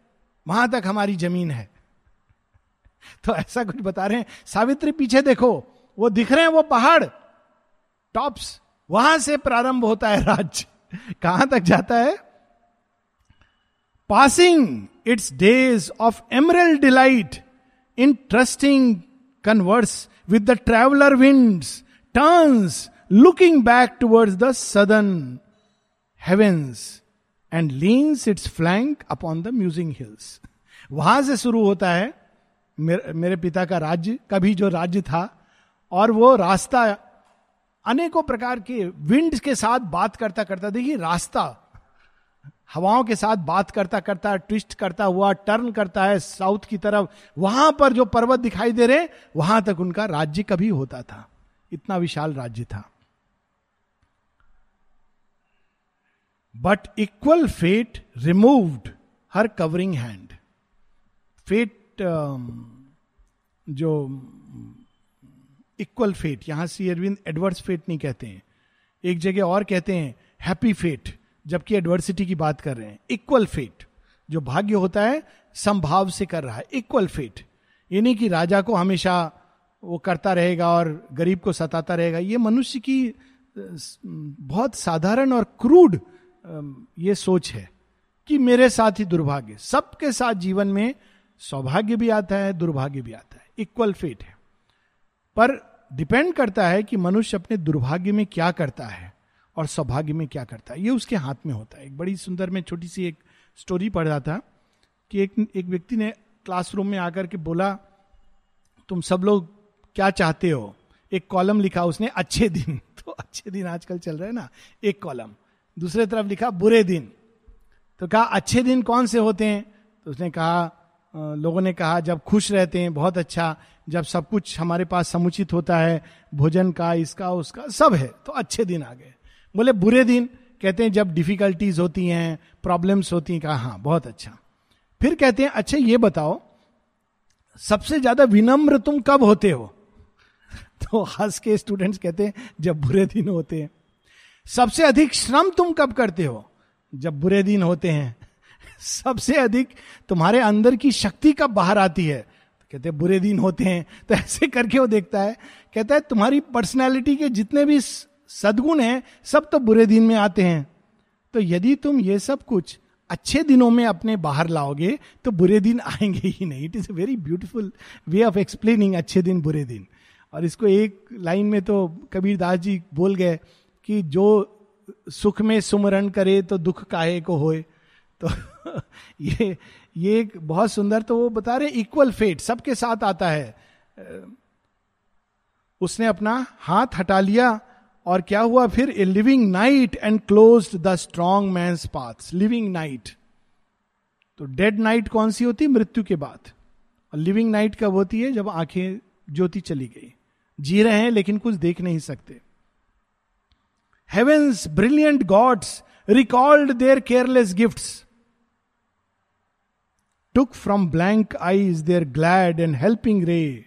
वहाँ 0.49 0.71
तक 0.71 0.83
हमारी 0.87 1.17
ज़मीन 1.17 1.51
है। 1.51 1.71
तो 3.25 3.35
ऐसा 3.35 3.65
कुछ 3.65 3.77
बता 3.81 4.07
रहे 4.07 4.19
हैं, 4.19 4.27
सावित्री 4.47 4.93
पीछे 4.93 5.23
देखो, 5.23 5.65
वो 5.99 6.11
दिख 6.11 6.33
रहे 6.33 6.41
हैं 6.41 6.53
वो 6.53 6.63
पहाड़ 6.63 7.05
टॉप्स 8.15 8.61
वहाँ 8.91 9.19
से 9.19 9.37
प्रारंभ 9.37 9.85
होता 9.85 10.09
है 10.09 10.25
राज्य 10.25 10.67
कहाँ 11.23 11.47
तक 11.49 11.59
जाता 11.59 11.99
है? 11.99 12.17
Passing 14.11 14.87
its 15.07 15.33
days 15.33 15.91
of 16.01 16.21
emerald 16.33 16.77
delight 16.79 17.37
in 17.99 18.15
trusting 18.31 18.95
converse 19.45 20.09
with 20.29 20.51
the 20.51 20.57
traveller 20.57 21.15
winds 21.15 21.83
turns 22.15 22.89
looking 23.13 23.63
back 23.65 23.97
towards 24.01 24.35
the 24.35 24.51
southern 24.53 25.39
heavens 26.21 27.03
and 27.53 27.73
leans 27.73 28.29
its 28.29 28.49
flank 28.49 29.03
upon 29.11 29.43
the 29.43 29.49
musing 29.49 29.95
hills 29.99 30.41
वहाँ 30.93 31.23
से 31.23 31.37
शुरू 31.37 31.65
होता 31.65 31.91
है 31.91 32.13
मेरे, 32.79 33.13
मेरे 33.13 33.37
पिता 33.37 33.65
का 33.65 33.79
राज्य 33.79 34.19
कभी 34.31 34.55
जो 34.55 34.69
राज्य 34.69 35.03
था 35.03 35.29
और 35.93 36.11
वो 36.11 36.35
रास्ता 36.37 36.85
अनेकों 37.91 38.23
प्रकार 38.23 38.61
के 38.61 38.85
विंड 38.85 39.39
के 39.39 39.55
साथ 39.55 39.81
बात 39.81 40.17
करता 40.17 40.45
करता, 40.45 40.71
देखिए, 40.71 40.97
रास्ता, 40.97 41.57
हवाओं 42.75 43.05
के 43.05 43.17
साथ 43.17 43.37
बात 43.37 43.71
करता 43.71 44.01
करता 44.01 44.37
ट्विस्ट 44.37 44.75
करता 44.75 45.05
हुआ 45.05 45.33
टर्न 45.33 45.71
करता 45.73 46.05
है 46.05 46.19
साउथ 46.19 46.67
की 46.69 46.79
तरफ़, 46.79 47.07
वहाँ 47.39 47.73
पर 47.73 47.93
जो 47.93 48.05
पर्वत 48.05 48.41
दिखाई 48.41 48.73
दे 48.73 48.87
रहे, 48.87 49.09
वहाँ 49.37 49.63
तक 49.63 49.81
उनका 49.81 50.05
राज्य 50.05 50.43
कभी 50.43 50.69
होता 50.69 51.03
था। 51.03 51.27
इतना 51.73 51.97
विशाल 51.97 52.35
राज्य 52.35 52.65
था। 52.65 52.91
But 56.55 56.81
equal 56.99 57.49
fate 57.49 58.07
removed 58.17 58.89
her 59.35 59.49
covering 59.49 59.95
hand 59.95 60.33
fate 61.47 61.97
जो 63.69 64.07
इक्वल 65.81 66.13
फेट 66.13 66.49
यहाँ 66.49 66.67
सी 66.67 66.89
अरविंद 66.89 67.17
एडवर्स 67.27 67.61
फेट 67.63 67.83
नहीं 67.89 67.99
कहते 67.99 68.27
हैं। 68.27 68.43
एक 69.05 69.19
जगह 69.19 69.43
और 69.43 69.65
कहते 69.65 69.97
हैं 69.97 70.15
हैप्पी 70.43 70.73
फेट 70.73 71.19
जबकि 71.47 71.75
एडवर्सिटी 71.75 72.27
की 72.27 72.35
बात 72.35 72.61
कर 72.61 72.77
रहे 72.77 72.87
हैं। 72.87 72.99
इक्वल 73.11 73.47
फेट 73.47 73.85
जो 74.29 74.41
भाग्य 74.41 74.75
होता 74.75 75.03
है, 75.03 75.23
संभाव 75.55 76.11
से 76.11 76.27
कर 76.27 76.45
रहा 76.45 76.57
है। 76.57 76.65
इक्वल 76.73 77.07
फेट 77.07 77.41
ये 77.91 78.01
नहीं 78.01 78.17
कि 78.17 78.29
राजा 78.29 78.61
को 78.63 78.75
हमेशा 78.75 79.33
वो 79.85 79.99
करता 79.99 80.33
रहेगा 80.33 80.69
और 80.69 81.09
गरीब 81.13 81.39
को 81.39 81.53
सताता 81.53 81.95
रहेगा। 81.95 82.19
ये 82.19 82.37
मनुष्य 82.37 82.81
की, 82.81 83.15
बहुत 83.59 84.75
साधारण 84.75 85.33
और 85.33 85.45
क्रूड 85.61 85.99
ये 86.99 87.15
सोच 87.15 87.53
है 87.53 87.69
कि 88.29 88.39
मेरे 88.39 88.69
साथ 88.71 88.99
ही 88.99 89.05
दुर्भाग्य। 89.05 89.57
सबके 89.59 90.13
साथ 90.13 90.35
जीवन 90.35 90.69
में 90.69 90.95
सौभाग्य 91.39 91.97
भी 91.97 92.09
आता 92.09 92.37
है, 92.37 92.53
दुर्भाग्य 92.53 93.03
भी 93.03 93.13
आता 93.13 93.37
है। 93.37 93.49
इक्वल 93.59 93.93
फेट 93.93 94.23
है। 94.23 94.37
पर 95.37 95.70
डिपेंड 95.93 96.35
करता 96.35 96.69
है 96.69 96.83
कि 96.83 96.97
मनुष्य 96.97 97.37
अपने 97.37 97.57
दुर्भाग्य 97.57 98.13
में 98.13 98.27
क्या 98.27 98.51
करता 98.51 98.87
है 98.87 99.15
और 99.57 99.67
सौभाग्य 99.67 100.13
में 100.13 100.29
क्या 100.29 100.45
करता 100.45 100.75
है। 100.75 100.81
ये 100.83 100.91
उसके 100.91 101.17
हाथ 101.17 101.35
में 101.47 101.55
होता 101.55 101.79
है। 101.79 101.87
एक 101.87 101.99
बड़ी 101.99 102.17
सुंदर 102.17 102.51
में 102.51 102.63
छोटी 102.63 102.89
सी 102.89 103.05
एक 103.05 103.19
स्टोरी 103.57 103.91
पढ़ 103.91 104.09
रहा 104.09 104.21
था 104.21 104.43
कि 105.11 105.21
एक 105.21 105.51
एक 105.55 105.67
व्यक्ति 105.67 105.97
ने 105.97 106.11
क्लासरूम 106.45 106.87
में 106.87 106.99
आकर 106.99 107.27
के 107.27 107.37
बोला, 107.37 107.79
तुम 108.89 109.01
सब 109.01 109.21
लोग 109.21 109.61
क्या 109.95 110.11
चाहते 110.11 110.51
हो? 110.51 110.77
एक 111.13 111.27
कॉलम 111.29 111.61
लिखा 111.61 111.85
उसने, 111.85 112.07
अच्छे 112.07 112.49
दिन। 112.49 112.81
तो 113.05 113.13
अच्छे 113.13 113.51
दिन 113.51 113.67
आजकल 113.67 113.99
चल 113.99 114.19
रहे 114.19 114.27
हैं 114.27 114.35
ना, 114.35 114.49
एक 114.85 115.03
कॉलम 115.03 115.35
दूसरे 115.79 116.07
तरफ़ 116.07 116.27
लिखा, 116.27 116.51
बुरे 116.51 116.85
दिन। 116.85 117.13
तो 117.99 118.09
कहा, 118.09 118.23
अच्छे 118.23 118.63
दिन 118.63 118.83
कौन 118.83 119.07
से 119.07 119.19
होते 119.19 119.45
हैं? 119.45 119.75
तो 120.05 120.11
उसने 120.11 120.31
कहा 120.31 120.77
लोगों 121.17 121.61
ने 121.61 121.73
कहा, 121.73 122.01
जब 122.01 122.21
खुश 122.21 122.53
रहते 122.53 122.81
हैं, 122.81 122.95
बहुत 122.95 123.19
अच्छा। 123.19 123.57
जब 123.89 124.03
सब 124.03 124.29
कुछ 124.29 124.61
हमारे 124.61 124.85
पास 124.85 125.09
समुचित 125.09 125.53
होता 125.53 125.79
है, 125.79 126.03
भोजन 126.35 126.73
का, 126.73 126.95
इसका, 126.95 127.31
उसका, 127.31 127.69
सब 127.69 127.95
है 127.95 128.07
तो 128.27 128.33
अच्छे 128.33 128.65
दिन 128.65 128.83
आ 128.83 128.95
गए। 128.95 129.15
बोले, 129.57 129.73
बुरे 129.73 130.05
दिन? 130.05 130.29
कहते 130.63 130.83
हैं, 130.83 130.93
जब 130.93 131.15
डिफिकल्टीज 131.15 131.79
होती 131.79 132.07
हैं 132.07 132.39
प्रॉब्लम्स 132.63 133.13
होती 133.13 133.33
हैं, 133.33 133.43
कहा 133.43 133.55
हाँ 133.55 133.81
बहुत 133.81 134.07
अच्छा। 134.07 134.39
फिर 135.01 135.15
कहते 135.15 135.43
हैं 135.43 135.51
अच्छा 135.51 135.79
ये 135.79 135.97
बताओ, 135.97 136.43
सबसे 137.59 138.01
ज़्यादा 138.01 138.25
विनम्र 138.25 138.79
तुम 138.79 139.01
कब 139.01 139.25
होते 139.25 139.51
हो? 139.51 139.75
तो 140.57 141.03
हंस 141.03 141.39
के 141.39 141.57
स्टूडेंट्स 141.57 141.99
कहते 141.99 142.27
हैं, 142.27 142.33
जब 142.61 142.81
बुरे 142.81 143.07
दिन 143.07 143.29
होते 143.29 143.63
हैं। 143.63 143.71
सबसे 144.47 144.85
अधिक 144.85 145.15
श्रम 145.15 145.51
तुम 145.51 145.73
कब 145.73 145.93
करते 145.93 146.25
हो? 146.25 146.51
जब 146.95 147.21
बुरे 147.21 147.43
दिन 147.43 147.63
होते 147.63 147.91
हैं 147.91 148.17
सबसे 148.81 149.35
अधिक 149.35 149.69
तुम्हारे 150.09 150.41
अंदर 150.41 150.77
की 150.77 150.93
शक्ति 150.93 151.33
कब 151.33 151.51
बाहर 151.51 151.79
आती 151.79 152.07
है? 152.07 152.23
तो 152.61 152.67
कहते 152.73 152.89
हैं, 152.89 152.99
बुरे 152.99 153.21
दिन 153.21 153.39
होते 153.39 153.65
हैं। 153.65 153.87
तो 154.09 154.15
ऐसे 154.15 154.47
करके 154.47 154.79
वो 154.79 154.87
देखता 154.87 155.23
है। 155.23 155.37
कहता 155.75 155.95
है, 155.95 156.01
तुम्हारी 156.01 156.41
पर्सनैलिटी 156.41 157.17
के 157.17 157.29
जितने 157.29 157.65
भी 157.65 157.81
सदगुण 158.29 158.81
हैं, 158.81 159.03
सब 159.25 159.51
तो 159.51 159.59
बुरे 159.59 159.87
दिन 159.87 160.03
में 160.03 160.15
आते 160.15 160.43
हैं। 160.43 160.67
तो 161.33 161.41
यदि 161.41 161.75
तुम 161.75 162.01
ये 162.01 162.19
सब 162.19 162.43
कुछ 162.43 162.79
अच्छे 163.11 163.43
दिनों 163.43 163.71
में 163.71 163.87
अपने 163.87 164.17
बाहर 164.17 164.49
लाओगे 164.49 164.99
तो 165.25 165.31
बुरे 165.31 165.61
दिन 165.61 165.81
आएँगे 165.87 166.29
ही 166.29 166.47
नहीं। 166.47 166.65
It 166.65 166.77
is 166.77 166.91
a 166.91 166.95
very 166.95 167.17
beautiful 167.17 167.73
way 168.09 168.25
of 168.25 168.39
explaining 168.39 168.95
अच्छे 168.95 169.23
दिन, 169.23 169.43
बुरे 169.43 169.65
दिन। 169.65 169.87
और 170.35 170.45
इसको 170.45 170.67
एक 170.67 171.05
लाइन 171.13 171.47
में 171.47 171.63
तो 171.63 171.89
कबीर 172.13 172.37
दास 172.37 172.59
जी 172.59 172.83
बोल 172.95 173.15
गए 173.15 173.39
कि 173.85 174.03
जो 174.03 174.57
सुख 175.09 175.41
में 175.43 175.61
सुमरण 175.61 176.09
करे 176.09 176.43
तो 176.43 176.59
दुख 176.59 176.85
काहे 176.85 177.21
को 177.21 177.37
होए? 177.37 177.65
तो 178.25 178.29
ये 179.21 179.57
ये 179.97 180.19
एक 180.21 180.33
बहुत 180.39 180.73
सुंदर 180.73 181.03
तो 181.03 181.17
वो 181.17 181.29
बता 181.29 181.57
रहे 181.57 181.69
इक्वल 181.69 182.13
फेट 182.13 182.41
सबके 182.41 182.75
साथ 182.75 183.05
आता 183.05 183.31
है। 183.31 183.55
उसने 185.81 186.07
अपना 186.07 186.47
हाथ 186.59 186.87
हटा 186.97 187.21
लिया 187.21 187.61
और 188.07 188.23
क्या 188.23 188.41
हुआ? 188.41 188.67
फिर 188.67 188.91
a 188.91 189.05
living 189.05 189.51
night 189.51 189.97
and 189.97 190.21
close 190.21 190.71
the 190.75 190.95
strong 190.97 191.53
man's 191.53 191.77
path 191.95 192.35
living 192.35 192.73
night 192.73 193.09
तो 194.39 194.45
डेड 194.45 194.79
नाइट 194.79 195.09
कौन 195.09 195.31
सी 195.31 195.45
होती? 195.45 195.67
मृत्यु 195.67 196.05
के 196.05 196.17
बाद। 196.17 196.51
और 197.13 197.19
लिविंग 197.19 197.51
नाइट 197.51 197.75
कब 197.75 197.93
होती 197.93 198.21
है? 198.23 198.33
जब 198.33 198.49
आँखें 198.49 198.99
ज्योति 199.31 199.61
चली 199.61 199.87
गई। 199.87 200.15
जी 200.61 200.83
रहे 200.83 200.99
हैं, 200.99 201.11
लेकिन 201.11 201.39
कुछ 201.39 201.55
देख 201.55 201.81
नहीं 201.81 201.99
सकते। 201.99 202.41
Heaven's 204.13 204.69
brilliant 204.69 205.23
gods 205.23 205.83
recalled 206.09 206.73
their 206.73 207.01
careless 207.01 207.55
gifts 207.55 208.05
took 210.39 210.55
from 210.55 210.87
blank 210.91 211.35
eyes 211.51 211.83
their 211.83 212.05
glad 212.19 212.61
and 212.67 212.77
helping 212.77 213.25
ray, 213.25 213.65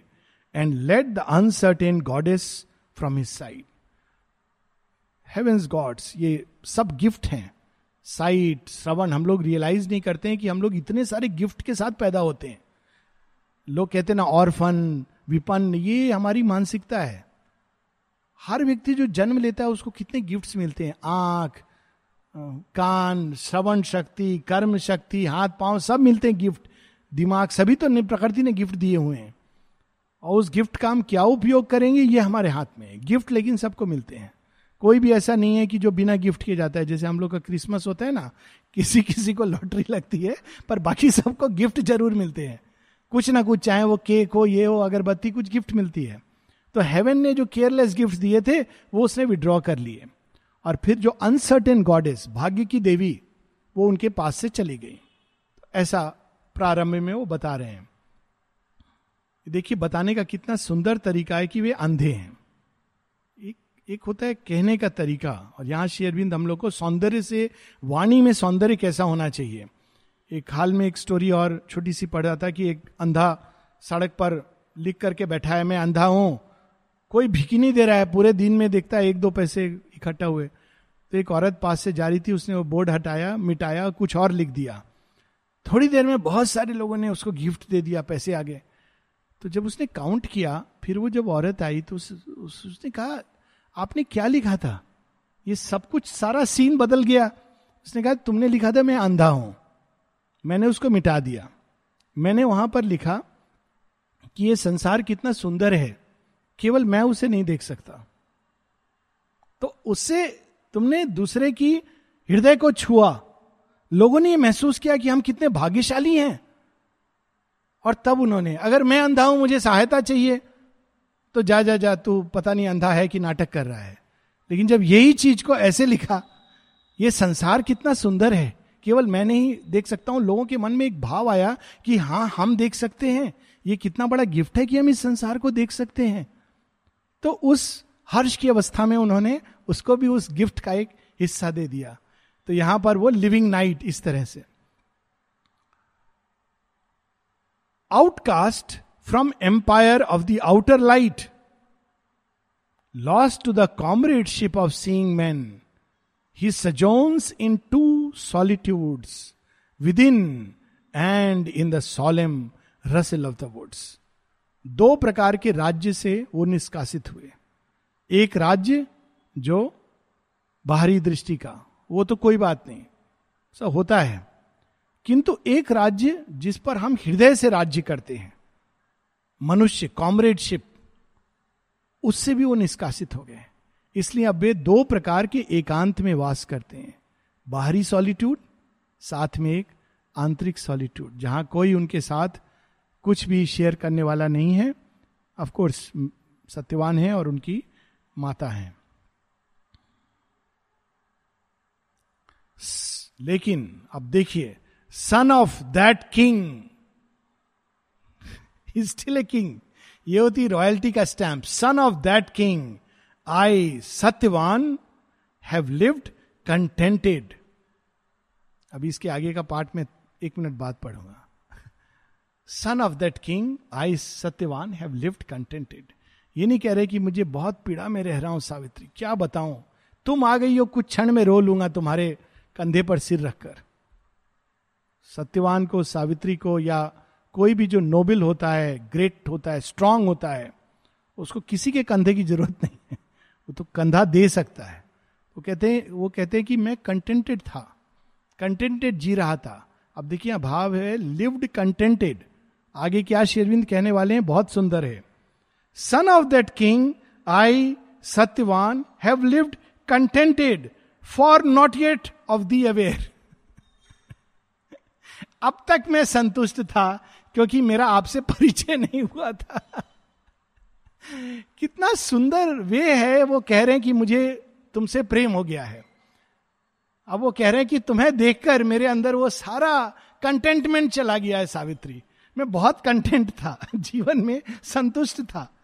and 0.54 0.86
led 0.90 1.14
the 1.14 1.24
uncertain 1.38 1.98
goddess 1.98 2.66
from 3.00 3.16
his 3.16 3.30
side. 3.42 3.64
Heaven's 5.36 5.66
gods 5.66 6.12
ये 6.16 6.46
सब 6.64 6.96
गिफ्ट 6.96 7.26
हैं। 7.26 7.54
साइट 8.04 8.68
श्रवण 8.68 9.12
हम 9.12 9.26
लोग 9.26 9.42
रियलाइज़ 9.42 9.88
नहीं 9.88 10.00
करते 10.00 10.28
हैं 10.28 10.38
कि 10.38 10.48
हम 10.48 10.62
लोग 10.62 10.74
इतने 10.74 11.04
सारे 11.04 11.28
गिफ्ट 11.28 11.62
के 11.62 11.74
साथ 11.74 11.90
पैदा 11.90 12.20
होते 12.20 12.48
हैं। 12.48 12.60
लोग 13.68 13.88
कहते 13.88 14.12
हैं 14.12 14.16
ना 14.16 14.24
ऑर्फन 14.24 15.06
विपन्न 15.28 15.74
ये 15.74 16.12
हमारी 16.12 16.42
मानसिकता 16.42 17.02
है। 17.02 17.26
हर 18.42 18.64
व्यक्ति 18.64 18.94
जो 18.94 19.06
जन्म 19.06 19.38
लेता 19.38 19.64
है 19.64 19.70
उसको 19.70 19.90
कितने 19.90 20.20
गिफ्ट्स 20.20 20.56
मिलते 20.56 20.86
हैं? 20.86 20.94
आँख 21.04 21.62
कान, 22.36 23.34
श्रवण 23.34 23.82
शक्ति, 23.82 24.38
कर्म 24.38 24.76
शक्ति, 24.76 25.26
हाथ, 25.26 25.48
पाँव, 25.60 25.78
सब 25.78 26.00
मिलते 26.00 26.28
हैं 26.28 26.38
गिफ्ट। 26.38 26.60
दिमाग 27.14 27.48
सभी 27.48 27.74
तो 27.74 28.02
प्रकृति 28.02 28.42
ने 28.42 28.52
गिफ्ट 28.52 28.74
दिए 28.74 28.96
हुए 28.96 29.16
हैं। 29.16 29.34
और 30.22 30.38
उस 30.38 30.50
गिफ्ट 30.50 30.76
का 30.76 30.90
हम 30.90 31.02
क्या 31.02 31.22
उपयोग 31.22 31.70
करेंगे, 31.70 32.02
ये 32.02 32.20
हमारे 32.20 32.48
हाथ 32.48 32.66
में 32.78 32.86
है। 32.86 32.98
गिफ्ट 32.98 33.32
लेकिन 33.32 33.56
सबको 33.56 33.86
मिलते 33.86 34.16
हैं। 34.16 34.32
कोई 34.80 34.98
भी 34.98 35.12
ऐसा 35.12 35.36
नहीं 35.36 35.56
है 35.56 35.66
कि 35.66 35.78
जो 35.78 35.90
बिना 35.90 36.16
गिफ्ट 36.16 36.42
किए 36.42 36.56
जाता 36.56 36.80
है। 36.80 36.86
जैसे 36.86 37.06
हम 37.06 37.20
लोग 37.20 37.30
का 37.30 37.38
क्रिसमस 37.38 37.86
होता 37.86 38.04
है 38.04 38.12
ना, 38.12 38.30
किसी 38.74 39.02
किसी 39.02 39.34
को 39.34 39.44
लॉटरी 39.44 39.84
लगती 39.90 40.18
है, 40.18 40.36
पर 40.68 40.78
बाकी 40.78 41.10
सबको 41.10 41.48
गिफ्ट 41.48 41.80
ज़रूर 41.80 42.14
मिलते 42.14 42.46
हैं। 42.46 42.60
कुछ 43.10 43.30
ना 43.30 43.42
कुछ, 43.42 43.60
चाहे 43.60 43.82
वो 43.82 43.96
केक 43.96 44.32
हो, 44.32 44.46
ये 44.46 44.64
हो, 44.64 44.78
अगरबत्ती, 44.78 45.30
कुछ 45.30 45.48
गिफ्ट 45.48 45.72
मिलती 45.72 46.04
है। 46.04 46.22
तो 46.74 46.80
हेवन 46.80 47.18
ने 47.18 47.34
जो 47.34 47.46
केयरलेस 47.46 47.94
गिफ्ट 47.94 48.18
दिए 48.18 48.40
थे, 48.40 48.60
वो 48.60 49.04
उसने 49.04 49.24
विड्रॉ 49.24 49.60
कर 49.60 49.78
लिए। 49.78 50.06
और 50.64 50.78
फिर 50.84 50.98
जो 50.98 51.10
अनसर्टेन 51.10 51.82
गॉडेस 51.82 52.28
भाग्य 52.28 52.64
की 52.64 52.80
देवी, 52.80 53.20
वो 53.76 53.88
उनके 53.88 54.08
पास 54.08 54.36
से 54.36 54.48
चली 54.48 54.78
गई। 54.78 55.00
ऐसा 55.74 56.16
प्रारंभ 56.54 56.94
में 56.94 57.14
वो 57.14 57.24
बता 57.24 57.56
रहे 57.56 57.70
हैं। 57.70 57.88
देखिए, 59.48 59.78
बताने 59.78 60.14
का 60.14 60.22
कितना 60.22 60.56
सुंदर 60.56 60.96
तरीका 60.96 61.36
है 61.36 61.46
कि 61.46 61.60
वे 61.60 61.72
अंधे 61.72 62.12
हैं। 62.12 62.38
एक 63.44 63.56
एक 63.88 64.02
होता 64.02 64.26
है 64.26 64.34
कहने 64.34 64.76
का 64.76 64.88
तरीका, 64.88 65.52
और 65.58 65.66
यहाँ 65.66 65.86
शेयरबिंद 65.86 66.34
हम 66.34 66.46
लोग 66.46 66.58
को 66.58 66.70
सौंदर्य 66.70 67.22
से, 67.22 67.50
वाणी 67.84 68.22
में 68.22 68.32
सौंदर्य 68.32 68.76
कैसा 68.76 69.04
होना 69.04 69.28
चाहिए। 69.28 69.66
एक 70.32 70.52
हाल 70.52 70.72
में 70.72 70.86
एक 70.86 70.96
स्टोरी 70.96 71.30
और 71.30 71.66
छोटी 71.70 71.92
सी 71.92 72.06
पढ़ 72.06 72.26
रहा 72.26 72.36
था 72.36 72.50
कि 72.50 72.68
एक 72.68 72.82
अंधा 73.00 73.54
सड़क 73.80 74.10
पर 74.10 74.54
लिख 74.78 74.96
करके 74.96 75.26
बैठा 75.26 75.54
है, 75.54 75.64
मैं 75.64 75.78
अंधा 75.78 76.04
हूँ। 76.04 76.40
कोई 77.10 77.28
भिकी 77.28 77.58
नहीं 77.58 77.72
दे 77.72 77.86
रहा 77.86 77.96
है। 77.96 78.12
पूरे 78.12 78.32
दिन 78.32 78.52
में 78.52 78.70
देखता 78.70 78.96
है 78.96 79.08
एक 79.08 79.20
दो 79.20 79.30
पैसे 79.30 79.80
इकट्ठा 80.04 80.26
हुए। 80.26 80.50
तो 81.12 81.16
एक 81.16 81.30
औरत 81.30 81.58
पास 81.62 81.80
से 81.80 81.92
जा 81.92 82.08
रही 82.08 82.20
थी 82.20 82.32
उसने 82.32 82.54
वो 82.54 82.64
बोर्ड 82.64 82.90
हटाया 82.90 83.36
मिटाया 83.36 83.90
कुछ 83.90 84.16
और 84.16 84.32
लिख 84.32 84.48
दिया। 84.48 84.84
थोड़ी 85.66 85.88
देर 85.88 86.06
में 86.06 86.22
बहुत 86.22 86.48
सारे 86.48 86.72
लोगों 86.72 86.96
ने 86.96 87.08
उसको 87.08 87.32
गिफ्ट 87.32 87.70
दे 87.70 87.82
दिया 87.82 88.02
पैसे 88.02 88.32
आगे। 88.32 88.62
तो 89.42 89.48
जब 89.48 89.66
उसने 89.66 89.86
काउंट 89.86 90.26
किया 90.26 90.64
फिर 90.84 90.98
वो 90.98 91.08
जब 91.08 91.28
औरत 91.28 91.62
आई 91.62 91.80
तो 91.82 91.96
उस, 91.96 92.12
उस, 92.12 92.66
उसने 92.66 92.90
कहा 92.90 93.20
आपने 93.76 94.02
क्या 94.04 94.26
लिखा 94.26 94.56
था? 94.56 94.84
ये 95.46 95.54
सब 95.54 95.90
कुछ 95.90 96.06
सारा 96.06 96.44
सीन 96.44 96.76
बदल 96.78 97.02
गया। 97.02 97.30
उसने 97.86 98.02
कहा 98.02 98.14
तुमने 98.14 98.48
लिखा 98.48 98.72
था 98.72 98.82
मैं 98.82 98.96
अंधा 98.96 99.28
हूँ। 99.28 99.54
मैंने 100.46 100.66
उसको 100.66 100.90
मिटा 100.90 101.20
दिया। 101.20 101.48
मैंने 102.18 102.44
वहाँ 102.44 102.68
पर 102.68 102.82
लिखा 102.82 103.22
कि 104.36 104.44
ये 104.44 104.56
संसार 104.56 105.02
कितना 105.02 105.32
सुंदर 105.32 105.74
है। 105.74 106.00
केवल 106.58 106.84
मैं 106.84 107.02
उसे 107.02 107.28
नहीं 107.28 107.44
देख 107.44 107.62
सकता। 107.62 108.06
तो 109.64 109.76
उससे 109.86 110.26
तुमने 110.74 111.04
दूसरे 111.04 111.52
की 111.52 111.76
हृदय 112.30 112.56
को 112.56 112.72
छुआ। 112.72 113.20
लोगों 113.92 114.20
ने 114.20 114.30
यह 114.30 114.36
महसूस 114.36 114.78
किया 114.78 114.96
कि 114.96 115.08
हम 115.08 115.20
कितने 115.20 115.48
भाग्यशाली 115.48 116.16
हैं। 116.16 116.40
और 117.84 117.94
तब 118.04 118.20
उन्होंने, 118.20 118.56
अगर 118.56 118.82
मैं 118.82 119.00
अंधा 119.00 119.24
हूँ, 119.24 119.38
मुझे 119.38 119.60
सहायता 119.60 120.00
चाहिए। 120.00 120.40
तो 121.34 121.42
जा 121.42 121.62
जा 121.62 121.76
जा, 121.76 121.94
तू 121.94 122.22
पता 122.22 122.54
नहीं 122.54 122.68
अंधा 122.68 122.92
है 122.92 123.08
कि 123.08 123.18
नाटक 123.18 123.50
कर 123.50 123.66
रहा 123.66 123.78
है। 123.78 124.02
लेकिन 124.50 124.66
जब 124.66 124.82
यही 124.82 125.12
चीज़ 125.12 125.44
को 125.44 125.56
ऐसे 125.56 125.86
लिखा, 125.86 126.22
ये 127.00 127.10
संसार 127.10 127.62
कितना 127.62 127.94
सुंदर 127.94 128.34
है। 128.34 128.54
केवल 128.82 129.06
मैं 129.06 129.24
नहीं 129.24 129.56
देख 129.68 129.86
सकता 129.86 130.12
हूँ, 130.12 130.20
लोगों 130.20 130.44
के 130.44 130.56
मन 130.56 130.72
में 130.72 130.86
एक 130.86 131.00
भाव 131.00 131.28
आया 131.28 131.56
कि 131.84 131.96
हाँ 131.96 132.28
हम 132.36 132.56
देख 132.56 132.74
सकते 132.74 133.10
हैं। 133.10 133.34
ये 133.66 133.76
कितना 133.76 134.06
बड़ा 134.06 134.24
गिफ्ट 134.24 134.58
है 134.58 134.66
कि 134.66 134.78
हम 134.78 134.88
इस 134.88 135.00
संसार 135.00 135.38
को 135.38 135.50
देख 135.50 135.70
सकते 135.70 136.06
हैं। 136.06 136.26
तो 137.22 137.30
उस 137.30 137.84
हर्ष 138.10 138.36
की 138.36 138.48
अवस्था 138.48 138.86
में 138.86 138.96
उन्होंने 138.96 139.40
उसको 139.68 139.96
भी 139.96 140.08
उस 140.08 140.30
गिफ्ट 140.32 140.60
का 140.60 140.72
एक 140.72 140.88
हिस्सा 141.20 141.50
दे 141.50 141.66
दिया। 141.68 141.96
तो 142.48 142.52
यहाँ 142.52 142.78
पर 142.78 142.96
वो 142.96 143.08
लिविंग 143.08 143.50
नाइट 143.50 143.82
इस 143.82 144.02
तरह 144.02 144.24
से। 144.24 144.44
Outcast 147.90 148.78
from 149.02 149.32
empire 149.42 150.02
of 150.02 150.22
the 150.22 150.38
outer 150.42 150.80
light 150.80 151.30
lost 152.94 153.44
to 153.44 153.52
the 153.52 153.68
comradeship 153.78 154.56
of 154.56 154.70
seeing 154.70 155.14
man 155.16 155.60
he 156.38 156.50
sojourns 156.50 157.32
in 157.40 157.56
two 157.56 158.12
solitudes 158.16 159.34
within 160.00 160.54
and 160.94 161.48
in 161.48 161.70
the 161.70 161.80
solemn 161.80 162.50
rustle 162.86 163.26
of 163.26 163.34
the 163.34 163.44
woods 163.44 163.98
दो 164.66 164.94
प्रकार 164.96 165.36
के 165.36 165.52
राज्य 165.52 165.92
से 165.92 166.26
वो 166.34 166.44
निष्कासित 166.44 167.12
हुए। 167.12 167.30
एक 168.10 168.36
राज्य 168.36 168.86
जो 169.38 169.74
बाहरी 170.66 171.00
दृष्टि 171.00 171.36
का, 171.36 171.66
वो 171.90 172.04
तो 172.04 172.16
कोई 172.16 172.36
बात 172.36 172.68
नहीं। 172.68 172.84
सब 173.54 173.66
होता 173.66 174.00
है। 174.00 174.32
किंतु 175.04 175.38
एक 175.46 175.72
राज्य 175.72 176.24
जिस 176.30 176.56
पर 176.56 176.76
हम 176.76 176.94
हृदय 176.94 177.34
से 177.34 177.48
राज्य 177.48 177.82
करते 177.82 178.16
हैं, 178.16 178.32
मनुष्य, 179.42 179.88
कॉमरेडशिप, 179.88 180.62
उससे 182.02 182.34
भी 182.34 182.44
वो 182.44 182.54
निष्कासित 182.54 183.14
हो 183.14 183.24
गए 183.24 183.46
इसलिए 183.96 184.24
अब 184.24 184.34
वे 184.34 184.54
दो 184.54 184.84
प्रकार 184.84 185.26
के 185.26 185.46
एकांत 185.50 186.00
में 186.00 186.14
वास 186.14 186.44
करते 186.44 186.76
हैं। 186.76 186.98
बाहरी 187.48 187.84
सॉलिट्यूड 187.84 188.38
साथ 189.00 189.28
में 189.38 189.50
एक 189.50 189.66
आंतरिक 190.16 190.58
सॉलिट्यूड 190.58 191.18
जहाँ 191.18 191.44
कोई 191.44 191.74
उनके 191.74 192.00
साथ 192.00 192.28
कुछ 193.02 193.28
भी 193.28 193.46
शेयर 193.46 193.74
करने 193.74 194.02
वाला 194.02 194.28
नहीं 194.28 194.54
है। 194.54 194.74
ऑफ़ 195.40 195.50
कोर्स 195.50 195.92
सत्यवान 196.48 196.98
है 196.98 197.14
और 197.14 197.28
उनकी 197.28 197.64
माता 198.18 198.48
है। 198.48 198.83
लेकिन 203.20 203.82
अब 203.92 204.10
देखिए 204.10 204.56
son 204.90 205.30
of 205.32 205.62
that 205.64 206.10
king 206.12 206.62
still 208.78 209.16
a 209.16 209.22
king 209.22 209.60
ये 210.08 210.18
होती 210.18 210.46
रॉयल्टी 210.48 210.92
का 210.92 211.04
stamp 211.04 211.42
son 211.42 211.78
of 211.78 211.94
that 211.94 212.30
king 212.30 212.76
I 213.26 213.80
Satyavan 213.80 214.78
have 215.44 215.68
lived 215.68 216.08
contented 216.46 217.34
अभी 218.72 218.88
इसके 218.88 219.08
आगे 219.08 219.32
का 219.32 219.42
पार्ट 219.42 219.68
में 219.76 219.84
एक 220.22 220.38
मिनट 220.38 220.52
बाद 220.52 220.76
पढ़ूँगा। 220.82 221.20
Son 222.46 222.80
of 222.80 222.92
that 222.92 223.18
king 223.18 223.58
I 223.72 223.96
Satyavan 223.96 224.72
have 224.74 224.94
lived 224.94 225.22
contented 225.22 225.92
ये 226.36 226.46
नहीं 226.46 226.58
कह 226.58 226.72
रहे 226.72 226.86
कि 226.86 226.98
मुझे 226.98 227.24
बहुत 227.24 227.62
पीड़ा 227.66 227.88
में 227.88 228.02
रह 228.02 228.18
रहा 228.18 228.30
हूँ, 228.30 228.40
सावित्री। 228.40 228.88
क्या 228.96 229.14
बताऊँ? 229.14 229.64
तुम 230.06 230.24
आ 230.24 230.36
गई 230.36 230.58
हो, 230.58 230.64
कुछ 230.66 230.86
क्षण 230.86 231.12
में 231.12 231.24
रो 231.24 231.40
लूँगा 231.40 231.68
तुम्हारे 231.68 232.18
कंधे 232.56 232.82
पर 232.82 232.98
सिर 232.98 233.20
रखकर। 233.20 233.54
सत्यवान 235.02 235.66
को, 235.66 235.82
सावित्री 235.82 236.36
को 236.36 236.58
या 236.58 236.92
कोई 237.32 237.54
भी 237.54 237.66
जो 237.66 237.80
नोबल 237.80 238.22
होता 238.22 238.52
है, 238.52 238.78
ग्रेट 238.78 239.28
होता 239.28 239.52
है, 239.52 239.60
स्ट्रांग 239.60 240.06
होता 240.06 240.30
है, 240.30 240.52
उसको 241.18 241.40
किसी 241.40 241.72
के 241.72 241.82
कंधे 241.82 242.14
की 242.14 242.24
ज़रूरत 242.24 242.50
नहीं 242.50 242.78
है। 242.92 242.98
वो 243.48 243.52
तो 243.52 243.66
कंधा 243.74 244.04
दे 244.04 244.28
सकता 244.28 244.64
है। 244.64 244.84
वो 245.36 245.42
कहते 245.42 245.74
हैं, 245.74 245.90
वो 245.90 246.08
कहते 246.08 246.36
हैं 246.36 246.46
कि 246.46 246.56
मैं 246.56 246.76
कंटेंटेड 246.76 247.40
था। 247.40 247.76
कंटेंटेड 248.38 248.98
जी 248.98 249.14
रहा 249.14 249.36
था। 249.36 249.68
अब 249.96 250.04
देखिए 250.04 250.32
अभाव 250.32 250.74
है 250.76 250.96
लिव्ड 250.96 251.46
कंटेंटेड 251.46 252.24
आगे 252.76 253.02
क्या 253.02 253.24
शेरविंद 253.24 253.66
कहने 253.66 253.90
वाले 253.90 254.14
हैं? 254.14 254.26
बहुत 254.26 254.50
सुंदर 254.50 254.84
है। 254.84 255.04
Son 255.74 256.08
of 256.08 256.26
that 256.26 256.50
king 256.50 256.94
I 257.28 257.76
Satyavan 258.02 258.84
have 259.04 259.24
lived 259.24 259.56
contented 259.88 260.70
for 261.04 261.44
not 261.44 261.76
yet 261.76 262.08
of 262.28 262.42
thee 262.42 262.64
aware 262.64 263.14
अब 265.42 265.64
तक 265.68 265.82
मैं 265.88 266.04
संतुष्ट 266.04 266.62
था, 266.62 267.04
क्योंकि 267.34 267.60
मेरा 267.60 267.86
आपसे 267.86 268.20
परिचय 268.20 268.76
नहीं 268.76 269.02
हुआ 269.02 269.32
था। 269.32 269.82
कितना 271.58 271.94
सुंदर 271.94 272.54
वे 272.54 272.94
है, 272.94 273.22
वो 273.22 273.40
कह 273.40 273.64
रहे 273.64 273.74
हैं 273.74 273.82
कि 273.82 273.92
मुझे 273.92 274.46
तुमसे 274.74 275.02
प्रेम 275.02 275.32
हो 275.32 275.44
गया 275.44 275.64
है। 275.64 275.84
अब 277.08 277.20
वो 277.20 277.30
कह 277.30 277.50
रहे 277.50 277.60
हैं 277.60 277.68
कि 277.68 277.78
तुम्हें 277.78 278.16
देखकर 278.16 278.62
मेरे 278.62 278.86
अंदर 278.86 279.14
वो 279.14 279.30
सारा 279.30 279.94
कंटेंटमेंट 280.22 280.92
चला 280.92 281.18
गया 281.18 281.38
है, 281.38 281.46
सावित्री। 281.46 282.02
मैं 282.38 282.52
बहुत 282.52 282.80
कंटेंट 282.80 283.30
था, 283.30 283.66
जीवन 283.76 284.18
में 284.18 284.42
संतुष्ट 284.62 285.22
था। 285.22 285.54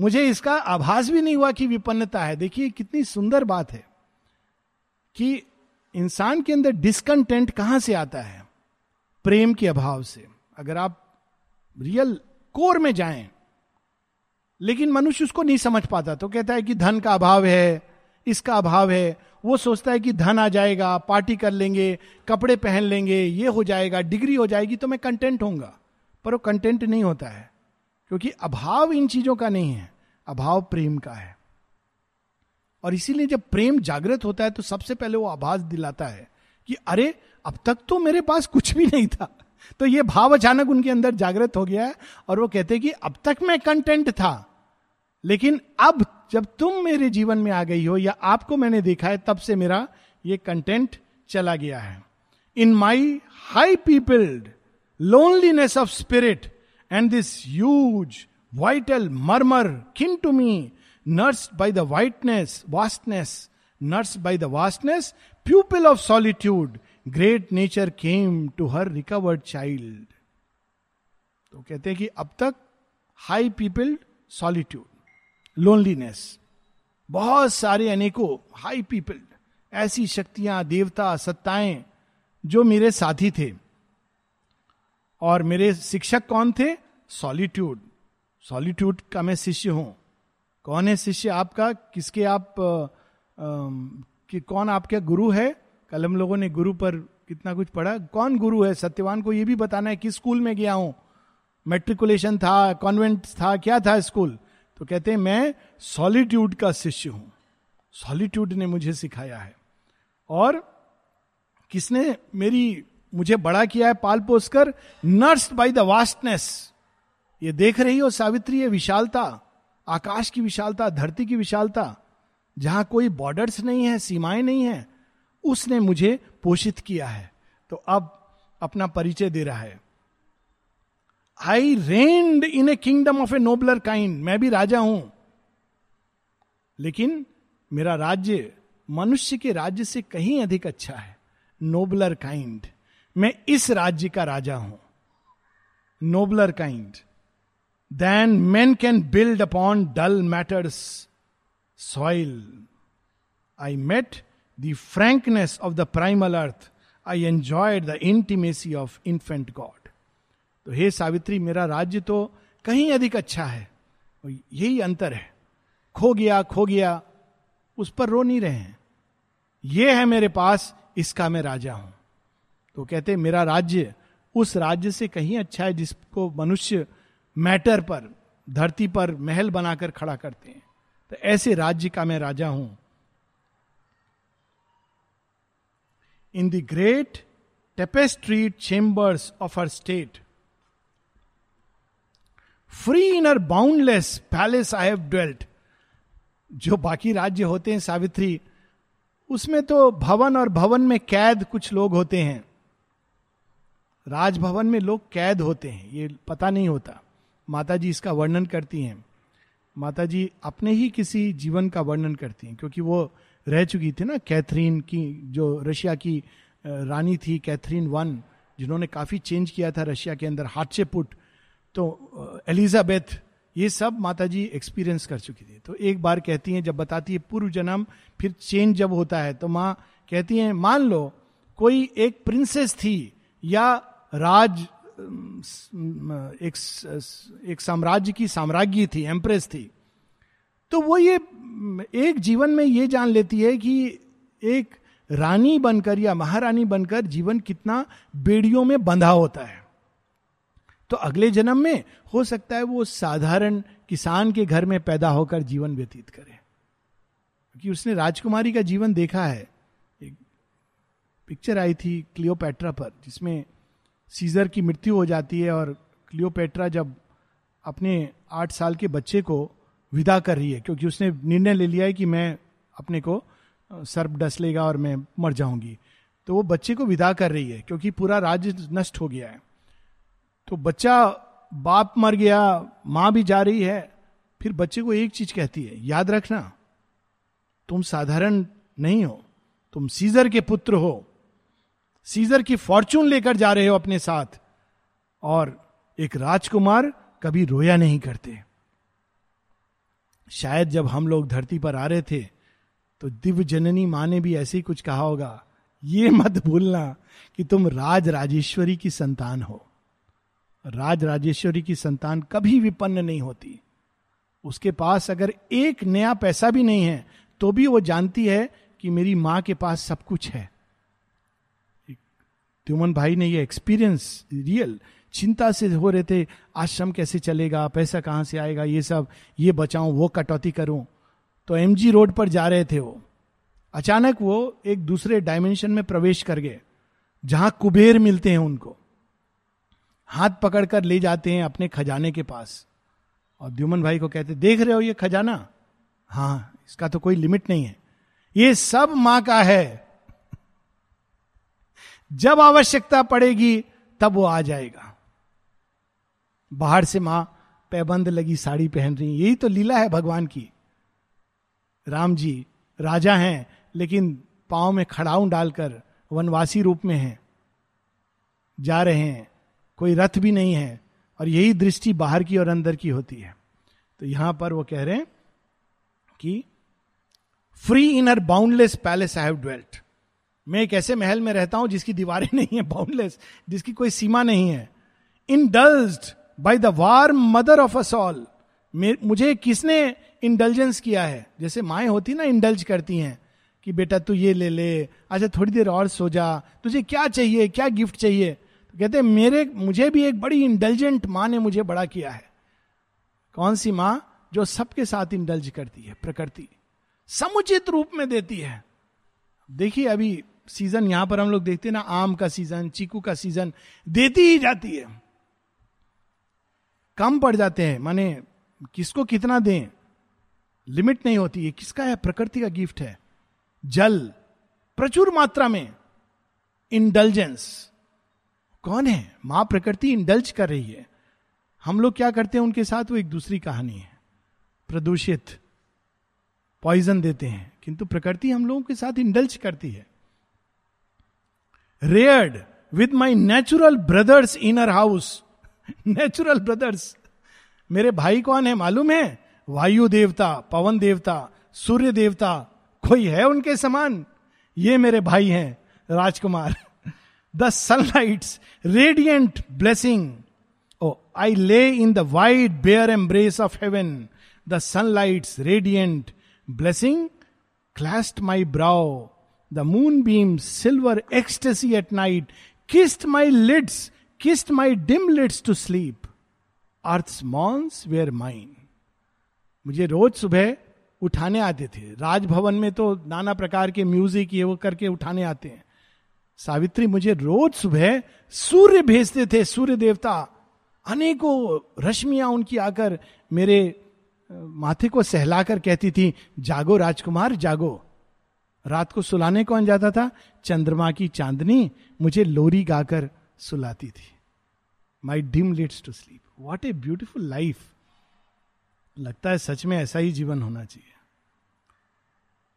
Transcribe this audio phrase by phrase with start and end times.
[0.00, 3.89] मुझे इसका आभास भी नहीं हुआ कि विपन्नता है। देखिए, कितनी सुंदर बात है।
[5.16, 5.42] कि
[5.94, 8.42] इंसान के अंदर डिस्कंटेंट कहाँ से आता है?
[9.24, 10.26] प्रेम के अभाव से।
[10.58, 10.96] अगर आप
[11.76, 12.18] रियल
[12.54, 13.28] कोर में जाएँ,
[14.60, 17.82] लेकिन मनुष्य उसको नहीं समझ पाता तो कहता है कि धन का अभाव है,
[18.26, 22.82] इसका अभाव है। वो सोचता है कि धन आ जाएगा पार्टी कर लेंगे, कपड़े पहन
[22.82, 25.72] लेंगे, ये हो जाएगा डिग्री हो जाएगी तो मैं कंटेंट होऊँगा।
[26.24, 27.50] पर वो कंटेंट नहीं होता है,
[28.10, 29.92] क्योंकि अभाव इन चीज़ों का नहीं है,
[30.26, 31.36] अभाव प्रेम का है।
[32.84, 36.28] और इसीलिए जब प्रेम जागृत होता है तो सबसे पहले वो आभास दिलाता है
[36.66, 37.14] कि, अरे,
[37.46, 39.38] अब तक तो मेरे पास कुछ भी नहीं था।
[39.78, 41.94] तो ये भाव अचानक उनके अंदर जागृत हो गया है
[42.28, 44.46] और वो कहते हैं कि, अब तक मैं कंटेंट था,
[45.24, 49.18] लेकिन अब जब तुम मेरे जीवन में आ गई हो या आपको मैंने देखा है,
[49.18, 49.88] तब से मेरा
[50.26, 50.96] ये कंटेंट
[51.28, 52.02] चला गया है।
[52.56, 54.48] In my high peopled
[55.00, 56.60] loneliness of spirit
[56.92, 60.72] and this huge vital murmur kin to me
[61.08, 63.50] nurse by the whiteness vastness
[63.82, 70.06] nurse by the vastness pupil of solitude great nature came to her recovered child
[71.52, 72.54] तो कहते हैं कि अब तक
[73.16, 74.84] high people solitude
[75.58, 76.38] loneliness
[77.10, 79.20] बहुत सारे अनेकों high people
[79.72, 81.84] ऐसी शक्तियाँ, देवता, सत्ताएँ,
[82.46, 83.52] जो मेरे साथी थे।
[85.20, 86.76] और मेरे शिक्षक कौन थे?
[87.08, 87.80] सॉलिट्यूड
[88.40, 89.99] सॉलिट्यूड का मैं शिष्य हूँ।
[90.64, 91.72] कौन है शिष्य आपका?
[91.72, 92.86] किसके आप आ,
[94.30, 95.56] कि कौन आपके गुरु है?
[95.90, 96.96] कल हम लोगों ने गुरु पर
[97.28, 98.74] कितना कुछ पढ़ा। कौन गुरु है?
[98.74, 100.94] सत्यवान को यह भी बताना है किस स्कूल में गया हूँ।
[101.68, 104.38] मेट्रिकुलेशन था कॉन्वेंट था क्या था स्कूल?
[104.76, 107.32] तो कहते हैं मैं सॉलिट्यूड का शिष्य हूँ।
[107.92, 109.56] सॉलिट्यूड ने मुझे सिखाया है।
[110.30, 110.62] और
[111.70, 114.74] किसने मेरी मुझे बड़ा किया है पाल पोस कर
[115.54, 116.72] बाई द वास्टनेस।
[117.42, 119.49] ये देख रही हो सावित्री ये विशालता।
[119.88, 121.96] आकाश की विशालता, धरती की विशालता,
[122.58, 124.88] जहाँ कोई बॉर्डर्स नहीं है, सीमाएँ नहीं है,
[125.44, 127.32] उसने मुझे पोषित किया है।
[127.70, 128.16] तो अब
[128.62, 129.80] अपना परिचय दे रहा है।
[131.46, 135.12] I reigned in a kingdom of a nobler kind मैं भी राजा हूँ।
[136.78, 137.26] लेकिन
[137.72, 138.52] मेरा राज्य
[138.90, 141.18] मनुष्य के राज्य से कहीं अधिक अच्छा है।
[141.62, 142.66] नोबलर काइंड
[143.16, 144.80] मैं इस राज्य का राजा हूँ।
[146.02, 146.96] Nobler kind
[147.92, 151.08] than man can build upon dull matter's
[151.78, 152.66] soil
[153.58, 154.16] I met
[154.58, 156.70] the frankness of the primal earth
[157.06, 159.88] I enjoyed the intimacy of infant God
[160.66, 162.30] तो हे सावित्री, मेरा राज्य तो
[162.64, 163.68] कहीं अधिक अच्छा है
[164.24, 165.32] यही अंतर है।
[165.94, 167.02] खो गया खो गया,
[167.78, 168.78] उस पर रो नहीं रहे हैं।
[169.64, 171.92] ये है मेरे पास, इसका मैं राजा हूँ।
[172.76, 173.94] तो कहते, मेरा राज्य
[174.34, 176.86] उस राज्य से कहीं अच्छा है जिसको मनुष्य
[177.40, 178.14] मैटर पर,
[178.50, 180.62] धरती पर महल बनाकर खड़ा करते हैं।
[181.10, 182.78] तो ऐसे राज्य का मैं राजा हूँ।
[186.34, 187.18] In the great
[187.76, 190.18] tapestried chambers of her state
[192.72, 195.44] free in her boundless palace I have dwelt
[196.50, 198.40] जो बाकी राज्य होते हैं, सावित्री,
[199.30, 202.44] उसमें तो भवन और भवन में कैद कुछ लोग होते हैं।
[204.08, 207.00] राजभवन में लोग कैद होते हैं, ये पता नहीं होता।
[207.50, 209.04] माता जी इसका वर्णन करती हैं।
[209.76, 213.12] माता जी अपने ही किसी जीवन का वर्णन करती हैं, क्योंकि वो
[213.46, 216.22] रह चुकी थी ना, कैथरीन की, जो रशिया की
[216.64, 218.22] रानी थी, कैथरीन वन,
[218.58, 221.14] जिन्होंने काफ़ी चेंज किया था रशिया के अंदर, हाथ से पुट।
[221.74, 223.20] तो एलिजाबेथ,
[223.56, 227.12] ये सब माता जी एक्सपीरियंस कर चुकी थी। तो एक बार कहती हैं, जब बताती
[227.12, 227.86] है, पूर्व जन्म,
[228.20, 229.72] फिर चेंज जब होता है तो माँ
[230.10, 231.12] कहती हैं, मान लो,
[231.58, 233.74] कोई एक प्रिंसेस थी या
[234.12, 234.66] राज
[236.42, 236.54] एक
[237.44, 239.70] एक साम्राज्य की साम्राज्ञी थी, एम्प्रेस थी।
[240.70, 241.14] तो वो ये
[241.94, 243.98] एक जीवन में ये जान लेती है कि
[244.44, 244.74] एक
[245.10, 247.86] रानी बनकर या महारानी बनकर जीवन कितना
[248.16, 249.66] बेड़ियों में बंधा होता है।
[250.90, 251.84] तो अगले जन्म में
[252.14, 256.38] हो सकता है वो साधारण किसान के घर में पैदा होकर जीवन व्यतीत करे।
[257.52, 259.50] क्योंकि उसने राजकुमारी का जीवन देखा है।
[260.02, 260.14] एक
[261.26, 263.44] पिक्चर आई थी क्लियोपेट्रा पर, जिसमें
[264.12, 265.76] सीजर की मृत्यु हो जाती है और
[266.08, 266.94] क्लियोपेट्रा जब
[267.64, 269.50] अपने आठ साल के बच्चे को
[269.92, 272.38] विदा कर रही है, क्योंकि उसने निर्णय ले लिया है कि मैं
[272.76, 273.22] अपने को
[273.70, 275.76] सर्प डस लेगा और मैं मर जाऊँगी।
[276.28, 279.40] तो वो बच्चे को विदा कर रही है, क्योंकि पूरा राज्य नष्ट हो गया है।
[280.48, 281.06] तो बच्चा
[281.52, 282.40] बाप मर गया,
[282.86, 283.90] माँ भी जा रही है,
[284.40, 286.40] फिर बच्चे को एक चीज़ कहती है, याद रखना,
[287.68, 288.44] तुम साधारण
[288.78, 289.22] नहीं हो,
[289.72, 291.06] तुम सीजर के पुत्र हो
[292.06, 294.40] सीजर की फॉर्चून लेकर जा रहे हो अपने साथ।
[295.22, 295.56] और
[295.98, 298.42] एक राजकुमार कभी रोया नहीं करते।
[300.30, 302.20] शायद जब हम लोग धरती पर आ रहे थे
[303.02, 305.42] तो दिव्य जननी माँ ने भी ऐसे ही कुछ कहा होगा,
[305.82, 306.94] ये मत भूलना
[307.38, 309.66] कि तुम राज राजेश्वरी की संतान हो।
[310.64, 313.58] राज राजेश्वरी की संतान कभी विपन्न नहीं होती।
[314.44, 317.06] उसके पास अगर एक नया पैसा भी नहीं है
[317.40, 318.48] तो भी वो जानती है
[318.80, 320.49] कि मेरी माँ के पास सब कुछ है।
[322.70, 324.80] त्युमन भाई ने ये एक्सपीरियंस रियल
[325.12, 329.06] चिंता से हो रहे थे, आश्रम कैसे चलेगा, पैसा कहाँ से आएगा, ये सब,
[329.38, 330.86] ये बचाऊं वो कटौती करूँ।
[331.46, 333.02] तो एमजी रोड पर जा रहे थे वो।
[333.74, 336.60] अचानक वो एक दूसरे डायमेंशन में प्रवेश कर गए,
[337.24, 338.76] जहाँ कुबेर मिलते हैं उनको।
[340.06, 342.66] हाथ पकड़कर ले जाते हैं अपने खजाने के पास।
[343.40, 345.48] और द्युमन भाई को कहते, देख रहे हो ये खजाना?
[346.08, 347.76] हाँ इसका तो कोई लिमिट नहीं है।
[348.36, 349.89] ये सब माँ का है।
[352.12, 353.64] जब आवश्यकता पड़ेगी,
[354.00, 354.96] तब वो आ जाएगा।
[356.52, 357.36] बाहर से माँ
[357.70, 360.50] पैबंद लगी साड़ी पहन रही यही तो लीला है भगवान की।
[361.88, 362.46] राम जी
[362.80, 365.82] राजा हैं, लेकिन पाँव में खड़ाऊ डालकर
[366.12, 367.18] वनवासी रूप में हैं।
[368.60, 369.28] जा रहे हैं,
[369.76, 370.80] कोई रथ भी नहीं है,
[371.20, 373.36] और यही दृष्टि बाहर की और अंदर की होती है।
[374.00, 375.06] तो यहाँ पर वो कह रहे हैं
[376.20, 376.44] कि
[377.56, 379.82] free in her boundless palace I have dwelt
[380.50, 384.22] मैं एक ऐसे महल में रहता हूँ जिसकी दीवारें नहीं है बाउंडलेस जिसकी कोई सीमा
[384.22, 384.70] नहीं है।
[385.28, 388.26] Indulged by the warm mother of us all
[389.04, 391.26] मुझे किसने इंडल्जेंस किया है?
[391.40, 393.18] जैसे माए होती ना इंडल्ज करती हैं
[393.64, 397.48] कि बेटा तू ये ले ले अच्छा थोड़ी देर और सो जा, तुझे क्या चाहिए,
[397.48, 398.34] क्या गिफ्ट चाहिए?
[398.34, 402.30] तो कहते मेरे, मुझे भी एक बड़ी इंटेलिजेंट माँ ने मुझे बड़ा किया है।
[403.34, 404.06] कौन सी माँ?
[404.32, 406.48] जो सबके साथ इंडल्ज करती है, प्रकृति।
[407.06, 408.64] समुचित रूप में देती है।
[409.50, 413.14] देखिए अभी सीज़न यहाँ पर हम लोग देखते हैं ना, आम का सीज़न चीकू का
[413.14, 413.52] सीज़न
[413.88, 415.02] देती ही जाती है।
[416.96, 418.22] कम पड़ जाते हैं, माने
[418.74, 419.66] किसको कितना दें?
[420.68, 421.96] लिमिट नहीं होती है। किसका है?
[421.96, 423.00] प्रकृति का गिफ्ट है।
[423.66, 424.12] जल,
[424.76, 425.74] प्रचुर मात्रा में
[426.72, 427.70] इंडल्जेंस
[428.62, 429.16] कौन है?
[429.26, 430.86] माँ प्रकृति इंडल्ज कर रही है।
[431.64, 432.90] हम लोग क्या करते हैं उनके साथ?
[432.90, 434.00] वो एक दूसरी कहानी है।
[434.68, 435.26] प्रदूषित
[436.62, 439.89] पॉइजन देते हैं। किंतु प्रकृति हम लोगों के साथ इंडल्ज करती है।
[441.82, 442.36] Reared
[442.74, 445.22] with my natural brothers in her house
[445.86, 446.96] natural brothers
[447.70, 449.18] मेरे भाई कौन है मालूम है?
[449.48, 452.32] वायु देवता, पवन देवता, सूर्य देवता,
[452.88, 454.04] कोई है उनके समान?
[454.58, 455.56] ये मेरे भाई हैं,
[455.88, 456.54] Rajkumar.
[457.36, 460.12] The sunlight's radiant blessing
[460.80, 464.08] oh I lay in the wide bare embrace of heaven
[464.48, 466.10] the sunlight's radiant
[466.50, 467.08] blessing
[467.76, 469.06] clasped my brow
[469.52, 472.32] the moon beam silver ecstasy at night
[472.68, 473.90] kissed my lids
[474.20, 476.06] kissed my dim lids to sleep
[476.84, 478.48] earth morns were mine
[479.66, 480.56] मुझे रोज सुबह
[481.02, 485.48] उठाने आते थे। राजभवन में तो नाना प्रकार के म्यूज़िक ये वो करके उठाने आते
[485.48, 485.64] हैं।
[486.40, 490.12] सावित्री, मुझे रोज सुबह सूर्य भेजते थे, सूर्य देवता।
[490.86, 492.98] अनेकों रश्मियाँ उनकी आकर
[493.30, 493.58] मेरे
[494.30, 497.72] माथे को सहलाकर कहती थी, जागो राजकुमार, जागो।
[498.66, 500.10] रात को सुलाने कौन जाता था?
[500.44, 503.08] चंद्रमा की चांदनी मुझे लोरी गाकर
[503.38, 504.08] सुलाती थी।
[505.04, 507.56] My dim lids to sleep what a beautiful life
[508.96, 510.88] लगता है सच में ऐसा ही जीवन होना चाहिए।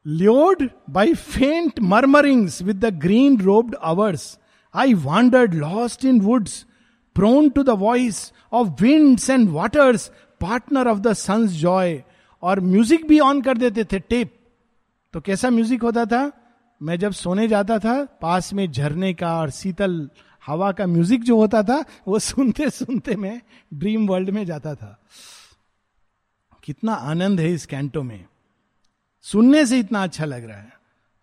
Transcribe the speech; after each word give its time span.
Lulled 0.06 0.70
by 0.90 1.14
faint 1.14 1.80
murmurings 1.80 2.62
with 2.62 2.86
the 2.86 2.94
green 3.00 3.40
robed 3.42 3.76
hours 3.76 4.38
I 4.74 4.94
wandered 4.94 5.54
lost 5.54 6.06
in 6.06 6.20
woods 6.22 6.66
prone 7.16 7.50
to 7.50 7.64
the 7.64 7.70
voice 7.80 8.32
of 8.54 8.82
winds 8.82 9.30
and 9.30 9.50
waters 9.50 10.12
partner 10.42 10.88
of 10.88 11.00
the 11.00 11.14
sun's 11.14 11.52
joy 11.52 12.04
और 12.44 12.60
म्यूज़िक 12.60 13.08
भी 13.08 13.20
ऑन 13.20 13.42
कर 13.42 13.58
देते 13.58 13.84
थे 13.84 14.00
टेप 14.00 14.36
तो 15.14 15.22
कैसा 15.22 15.50
म्यूज़िक 15.50 15.84
होता 15.84 16.06
था? 16.06 16.32
मैं 16.82 17.00
जब 17.00 17.12
सोने 17.12 17.48
जाता 17.48 17.80
था, 17.80 18.06
पास 18.06 18.54
में 18.54 18.72
झरने 18.72 19.14
का 19.14 19.40
और 19.40 19.50
शीतल 19.50 20.10
हवा 20.46 20.72
का 20.72 20.88
म्यूज़िक 20.88 21.24
जो 21.24 21.38
होता 21.38 21.64
था, 21.64 21.86
वो 22.08 22.20
सुनते 22.20 22.70
सुनते 22.70 23.16
मैं 23.16 23.42
ड्रीम 23.74 24.08
वर्ल्ड 24.08 24.30
में 24.30 24.46
जाता 24.46 24.76
था। 24.76 25.04
कितना 26.64 26.94
आनंद 26.94 27.40
है 27.40 27.54
इस 27.54 27.66
कैंटो 27.66 28.04
में। 28.04 28.26
सुनने 29.22 29.66
से 29.66 29.80
इतना 29.80 30.04
अच्छा 30.04 30.26
लग 30.26 30.46
रहा 30.46 30.58
है। 30.58 30.74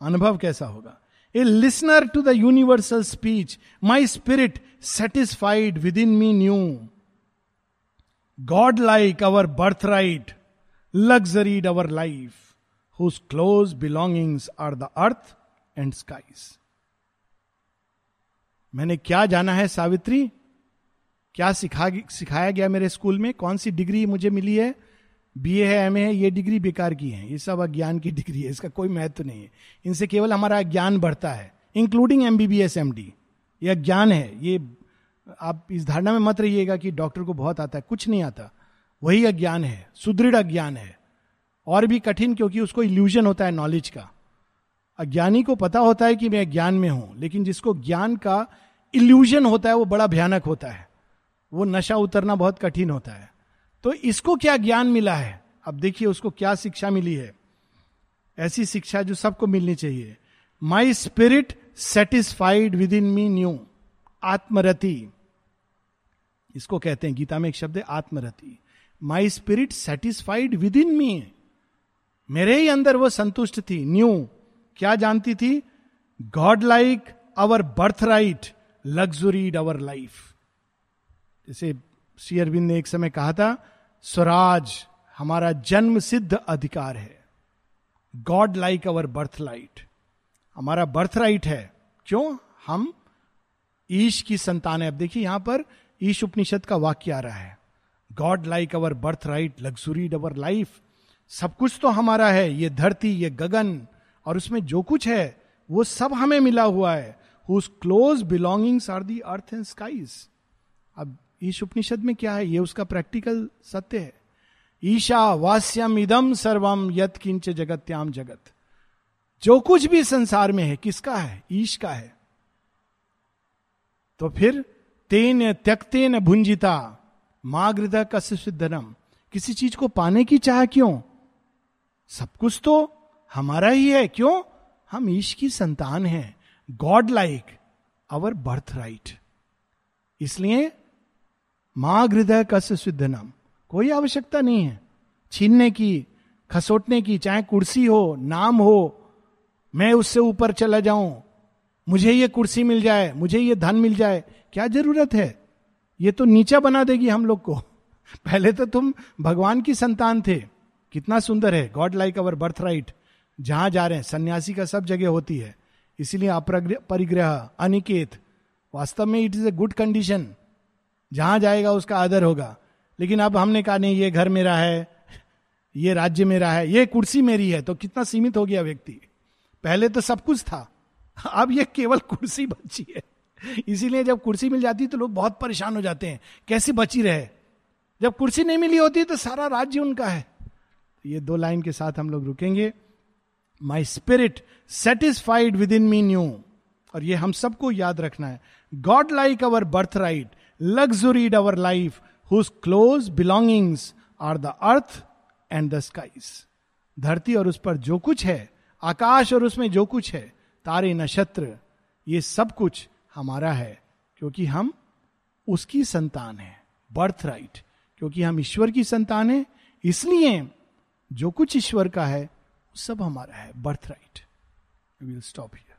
अनुभव 0.01 0.37
कैसा 0.37 0.67
होगा? 0.67 1.01
A 1.37 1.43
listener 1.43 2.07
to 2.07 2.23
the 2.23 2.29
universal 2.29 3.03
speech 3.03 3.59
my 3.85 4.07
spirit 4.07 4.59
satisfied 4.83 5.79
within 5.99 6.09
me 6.09 6.33
knew 6.33 6.89
God 8.41 8.79
like 8.79 9.23
our 9.23 9.47
birthright 9.85 10.31
luxuried 10.95 11.67
our 11.67 11.91
life 11.91 12.50
whose 13.01 13.21
close 13.31 13.73
belongings 13.75 14.51
are 14.61 14.75
the 14.75 14.89
earth 14.97 15.37
and 15.77 15.93
skies 15.95 16.49
मैंने 18.75 18.97
क्या 18.97 19.25
जाना 19.27 19.53
है 19.55 19.67
सावित्री? 19.69 20.31
क्या 21.35 21.53
सिखा, 21.53 21.89
सिखाया 22.11 22.51
गया 22.51 22.69
मेरे 22.69 22.89
स्कूल 22.89 23.19
में? 23.19 23.33
कौन 23.35 23.57
सी 23.57 23.71
डिग्री 23.71 24.05
मुझे 24.07 24.31
मिली 24.31 24.57
है? 24.57 24.75
बी 25.37 25.57
ए 25.59 25.67
है 25.67 25.77
एम 25.87 25.97
ए 25.97 26.01
है, 26.01 26.15
ये 26.15 26.31
डिग्री 26.31 26.59
बेकार 26.61 26.95
की 26.95 27.11
है। 27.11 27.31
ये 27.31 27.39
सब 27.39 27.61
अज्ञान 27.61 27.99
की 27.99 28.11
डिग्री 28.11 28.43
है, 28.43 28.51
इसका 28.51 28.69
कोई 28.69 28.89
महत्व 28.89 29.25
नहीं 29.25 29.43
है। 29.43 29.51
इनसे 29.85 30.07
केवल 30.07 30.33
हमारा 30.33 30.61
ज्ञान 30.63 30.99
बढ़ता 30.99 31.33
है 31.33 31.53
including 31.77 32.23
M 32.23 32.39
B 32.39 32.47
B 32.47 32.61
S 32.61 32.77
M 32.77 32.93
D 32.93 33.13
ये 33.63 33.71
अज्ञान 33.71 34.13
है। 34.13 34.47
ये 34.47 34.61
आप 35.41 35.67
इस 35.71 35.87
धारणा 35.87 36.13
में 36.13 36.19
मत 36.19 36.41
रहिएगा 36.41 36.77
कि 36.77 36.91
डॉक्टर 36.91 37.23
को 37.23 37.33
बहुत 37.33 37.61
आता 37.61 37.79
है, 37.79 37.85
कुछ 37.89 38.09
नहीं 38.09 38.23
आता। 38.23 38.51
वही 39.03 39.25
अज्ञान 39.25 39.65
है, 39.65 39.91
सुदृढ़ 39.95 40.37
अज्ञान 40.37 40.77
है। 40.77 41.00
और 41.67 41.87
भी 41.87 42.01
कठिन 42.01 42.35
क्योंकि 42.35 42.61
उसको 42.61 42.83
इल्यूजन 42.83 43.27
होता 43.27 43.45
है 43.45 43.51
नॉलेज 43.51 43.89
का। 43.89 44.11
अज्ञानी 44.99 45.43
को 45.43 45.55
पता 45.55 45.79
होता 45.79 46.07
है 46.07 46.17
कि 46.17 46.29
मैं 46.29 46.51
ज्ञान 46.51 46.75
में 46.75 46.89
हूँ, 46.89 47.19
लेकिन 47.19 47.45
जिसको 47.45 47.75
ज्ञान 47.75 48.17
का 48.17 48.47
इल्यूजन 48.95 49.47
होता 49.47 49.69
है, 49.69 49.75
वो 49.75 49.85
बड़ा 49.85 50.07
भयानक 50.07 50.45
होता 50.45 50.69
है। 50.69 50.89
वो 51.53 51.65
नशा 51.65 51.97
उतरना 51.97 52.35
बहुत 52.35 52.59
कठिन 52.59 52.91
होता 52.91 53.13
है। 53.13 53.33
तो 53.85 53.93
इसको 53.93 54.37
क्या 54.37 54.57
ज्ञान 54.57 54.87
मिला 54.87 55.15
है? 55.15 55.45
अब 55.65 55.75
देखिए 55.75 56.09
उसको 56.09 56.31
क्या 56.31 56.55
शिक्षा 56.55 56.91
मिली 56.91 57.15
है। 57.15 57.35
ऐसी 58.39 58.67
शिक्षा 58.67 59.03
जो 59.03 59.15
सबको 59.15 59.47
मिलनी 59.47 59.75
चाहिए। 59.75 60.17
My 60.63 60.95
spirit 60.95 61.61
satisfied 61.77 62.75
within 62.93 63.05
me 63.05 63.29
knew 63.29 63.67
आत्मरति। 64.25 65.09
इसको 66.57 66.79
कहते 66.79 67.07
हैं, 67.07 67.17
गीता 67.17 67.39
में 67.39 67.49
एक 67.49 67.55
शब्द 67.55 67.77
है, 67.77 67.85
आत्मरति। 67.89 68.59
My 69.03 69.29
spirit 69.29 69.73
satisfied 69.73 70.55
within 70.77 70.97
me 70.97 71.33
मेरे 72.31 72.57
ही 72.61 72.69
अंदर 72.69 72.97
वो 72.97 73.09
संतुष्ट 73.09 73.61
थी, 73.61 73.85
न्यू। 73.85 74.29
क्या 74.77 74.95
जानती 74.95 75.35
थी? 75.35 75.63
God 76.23 76.63
like 76.63 77.05
our 77.39 77.63
birthright 78.05 78.47
luxuried 78.87 79.57
our 79.57 79.79
life 79.81 80.35
जैसे 81.49 81.75
श्री 82.19 82.39
अरविंद 82.39 82.67
ने 82.67 82.79
एक 82.79 82.87
समय 82.87 83.11
कहा 83.11 83.33
था, 83.33 83.57
स्वराज 84.03 84.87
हमारा 85.19 85.53
जन्म 85.53 85.99
सिद्ध 85.99 86.33
अधिकार 86.35 86.97
है। 86.97 87.25
God 88.17 88.57
like 88.57 88.87
our 88.89 89.07
birth 89.07 89.41
light 89.41 89.87
हमारा 90.57 90.85
बर्थ 90.85 91.17
राइट 91.19 91.47
है। 91.47 91.73
क्यों? 92.07 92.37
हम 92.67 92.93
ईश 93.91 94.21
की 94.23 94.39
संतान 94.39 94.83
है। 94.83 94.89
अब 94.89 94.95
देखिए 94.95 95.23
यहाँ 95.23 95.41
पर 95.41 95.65
ईश 96.03 96.23
उपनिषद 96.25 96.67
का 96.67 96.77
वाक्य 96.77 97.11
आ 97.13 97.21
रहा 97.21 97.37
है। 97.37 97.59
God 98.13 98.47
like 98.47 98.75
our 98.77 98.95
birthright 99.27 99.61
luxury 99.63 100.09
our 100.09 100.37
life 100.37 100.81
सब 101.31 101.57
कुछ 101.57 101.79
तो 101.83 101.89
हमारा 101.89 102.31
है, 102.31 102.55
ये 102.55 102.71
धरती, 102.71 103.09
ये 103.09 103.31
गगन, 103.31 103.87
और 104.27 104.37
उसमें 104.37 104.65
जो 104.65 104.83
कुछ 104.83 105.09
है, 105.09 105.43
वो 105.71 105.85
सब 105.85 106.13
हमें 106.13 106.41
मिला 106.41 106.63
हुआ 106.63 106.95
है। 106.95 107.21
Whose 107.49 107.67
close 107.67 108.23
belongings 108.23 108.91
are 108.91 109.03
the 109.03 109.19
earth 109.19 109.55
and 109.55 109.65
skies 109.65 110.29
अब 110.97 111.19
ईश 111.43 111.63
उपनिषद 111.63 111.99
में 111.99 112.17
क्या 112.17 112.35
है? 112.35 112.47
ये 112.47 112.59
उसका 112.59 112.85
प्रैक्टिकल 112.85 113.51
सत्य 113.63 113.99
है। 113.99 114.13
ईशा 114.85 115.35
वास्यम 115.35 115.99
इदम 115.99 116.35
सर्वम 116.35 116.91
यत 116.93 117.17
किंच 117.17 117.51
जगत्याम 117.51 118.11
जगत। 118.11 118.41
जो 119.43 119.61
कुछ 119.61 119.87
भी 119.87 120.05
संसार 120.05 120.53
में 120.53 120.65
है, 120.65 120.77
किसका 120.77 121.17
है? 121.17 121.43
ईश 121.53 121.77
का 121.77 121.91
है। 121.91 122.17
तो 124.19 124.29
फिर, 124.29 124.65
तेन 125.11 125.53
त्यक्तेन 125.53 126.19
भुंजिता 126.19 126.99
माग्रदा 127.47 128.05
कस्य 128.05 128.37
सिद्धनम। 128.37 128.95
किसी 129.33 129.55
चीज़ 129.55 129.77
को 129.77 129.89
पाने 129.89 130.25
की 130.25 130.39
चाह 130.39 130.65
क्यों? 130.65 131.01
सब 132.11 132.29
कुछ 132.41 132.61
तो 132.65 132.93
हमारा 133.35 133.69
ही 133.69 133.91
है, 133.91 134.09
क्यों? 134.09 134.43
हम 134.91 135.09
ईश 135.09 135.35
की 135.35 135.49
संतान 135.49 136.07
हैं 136.07 136.37
God 136.71 137.11
like 137.11 137.43
our 138.11 138.35
birth 138.35 138.73
right 138.75 139.19
इसलिए 140.21 140.73
माँ 141.79 142.09
हृदय 142.09 142.45
कस्य 142.45 142.77
सिद्धनम 142.77 143.33
कोई 143.69 143.91
आवश्यकता 143.91 144.41
नहीं 144.41 144.65
है। 144.65 144.81
छीनने 145.33 145.71
की, 145.71 146.07
खसोटने 146.51 147.03
की, 147.03 147.19
चाहे 147.19 147.43
कुर्सी 147.43 147.87
हो, 147.87 148.17
नाम 148.19 148.57
हो, 148.57 149.11
मैं 149.75 149.93
उससे 149.93 150.21
ऊपर 150.21 150.53
चला 150.53 150.81
जाऊँ, 150.81 151.23
मुझे 151.89 152.13
ये 152.13 152.29
कुर्सी 152.29 152.65
मिल 152.65 152.83
जाए, 152.83 153.13
मुझे 153.13 153.39
ये 153.39 153.55
धन 153.55 153.77
मिल 153.77 153.95
जाए, 153.95 154.25
क्या 154.53 154.67
ज़रूरत 154.67 155.15
है? 155.15 155.49
ये 156.01 156.13
तो 156.13 156.25
नीचा 156.25 156.61
बना 156.61 156.85
देगी 156.85 157.09
हम 157.09 157.27
लोग 157.27 157.43
को। 157.43 157.55
पहले 158.25 158.53
तो 158.53 158.67
तुम 158.67 158.95
भगवान 159.21 159.61
की 159.61 159.75
संतान 159.75 160.23
थे। 160.23 160.60
कितना 160.93 161.21
सुंदर 161.21 161.55
है। 161.55 161.69
God 161.69 161.95
like 161.95 162.19
our 162.19 162.35
birth 162.35 162.61
right 162.61 162.91
जहाँ 163.41 163.71
जा 163.71 163.87
रहे 163.87 163.97
हैं, 163.99 164.03
सन्यासी 164.03 164.55
का 164.55 164.65
सब 164.65 164.85
जगह 164.85 165.09
होती 165.09 165.39
है। 165.39 165.57
इसीलिए 165.99 166.31
परिग्रह, 166.89 167.51
अनिकेत, 167.59 168.11
वास्तव 168.75 169.07
में 169.07 169.21
it 169.21 169.37
is 169.37 169.49
a 169.49 169.51
good 169.51 169.73
condition 169.73 170.27
जहाँ 171.13 171.39
जाएगा, 171.39 171.73
उसका 171.73 171.99
आदर 171.99 172.23
होगा। 172.23 172.57
लेकिन 173.01 173.21
अब 173.21 173.37
हमने 173.37 173.63
कहा, 173.63 173.79
नहीं, 173.79 173.97
ये 173.97 174.11
घर 174.11 174.29
मेरा 174.29 174.57
है, 174.57 174.89
ये 175.77 175.95
राज्य 175.95 176.25
मेरा 176.25 176.53
है, 176.53 176.71
ये 176.71 176.87
कुर्सी 176.87 177.23
मेरी 177.23 177.51
है। 177.51 177.63
तो 177.63 177.75
कितना 177.75 178.05
सीमित 178.05 178.37
हो 178.37 178.47
गया 178.47 178.63
व्यक्ति। 178.63 179.01
पहले 179.65 179.89
तो 179.89 180.01
सब 180.01 180.25
कुछ 180.25 180.43
था। 180.43 180.73
अब 181.33 181.53
ये 181.53 181.65
केवल 181.65 181.99
कुर्सी 181.99 182.47
बची 182.47 182.87
है। 182.97 183.03
इसीलिए 183.69 184.05
जब 184.05 184.23
कुर्सी 184.23 184.49
मिल 184.49 184.61
जाती 184.61 184.85
है 184.85 184.91
तो 184.91 184.99
लोग 184.99 185.15
बहुत 185.15 185.39
परेशान 185.41 185.77
हो 185.77 185.83
जाते 185.83 186.07
हैं। 186.07 186.21
कैसे 186.49 186.73
बची 186.73 187.03
रहे? 187.03 187.29
जब 188.03 188.17
कुर्सी 188.17 188.45
नहीं 188.45 188.59
मिली 188.59 188.77
होती 188.77 189.05
तो 189.05 189.17
सारा 189.17 189.47
राज्य 189.47 189.81
उनका 189.81 190.07
है। 190.07 190.30
ये 191.05 191.21
दो 191.21 191.37
लाइन 191.37 191.63
के 191.63 191.73
साथ 191.73 191.99
हम 191.99 192.11
लोग 192.11 192.25
रुकेंगे। 192.25 192.73
My 193.61 193.85
spirit 193.85 194.45
satisfied 194.71 195.57
within 195.73 195.89
me 195.89 196.03
knew 196.03 196.23
और 196.95 197.05
ये 197.05 197.15
हम 197.15 197.33
सबको 197.33 197.71
याद 197.71 198.01
रखना 198.01 198.27
है। 198.27 198.41
God 198.73 199.13
like 199.13 199.45
our 199.45 199.65
birthright 199.97 200.31
luxuried 200.61 201.35
our 201.35 201.57
life 201.59 202.01
whose 202.31 202.51
close 202.63 203.09
belongings 203.11 203.93
are 204.21 204.39
the 204.39 204.55
earth 204.63 205.03
and 205.51 205.71
the 205.71 205.79
skies 205.81 206.31
धरती 206.97 207.35
और 207.35 207.49
उस 207.49 207.57
पर 207.57 207.77
जो 207.79 207.99
कुछ 207.99 208.25
है, 208.27 208.51
आकाश 208.83 209.33
और 209.33 209.45
उसमें 209.45 209.71
जो 209.71 209.85
कुछ 209.87 210.13
है, 210.15 210.21
तारे, 210.67 210.93
नक्षत्र, 210.95 211.57
ये 212.07 212.21
सब 212.21 212.53
कुछ 212.53 212.89
हमारा 213.15 213.53
है, 213.53 213.79
क्योंकि 214.17 214.47
हम 214.47 214.73
उसकी 215.49 215.83
संतान 215.85 216.39
है। 216.39 216.57
बर्थ 216.91 217.25
राइट 217.27 217.59
क्योंकि 217.99 218.23
हम 218.23 218.41
ईश्वर 218.41 218.71
की 218.71 218.85
संतान 218.85 219.31
है, 219.31 219.45
इसलिए 219.85 220.41
जो 221.13 221.31
कुछ 221.31 221.57
ईश्वर 221.57 221.89
का 221.89 222.07
है 222.07 222.29
सब 222.77 223.03
हमारा 223.03 223.37
है। 223.37 223.53
Birthright 223.87 224.21
will 225.03 225.21
stop 225.21 225.55
here 225.55 225.70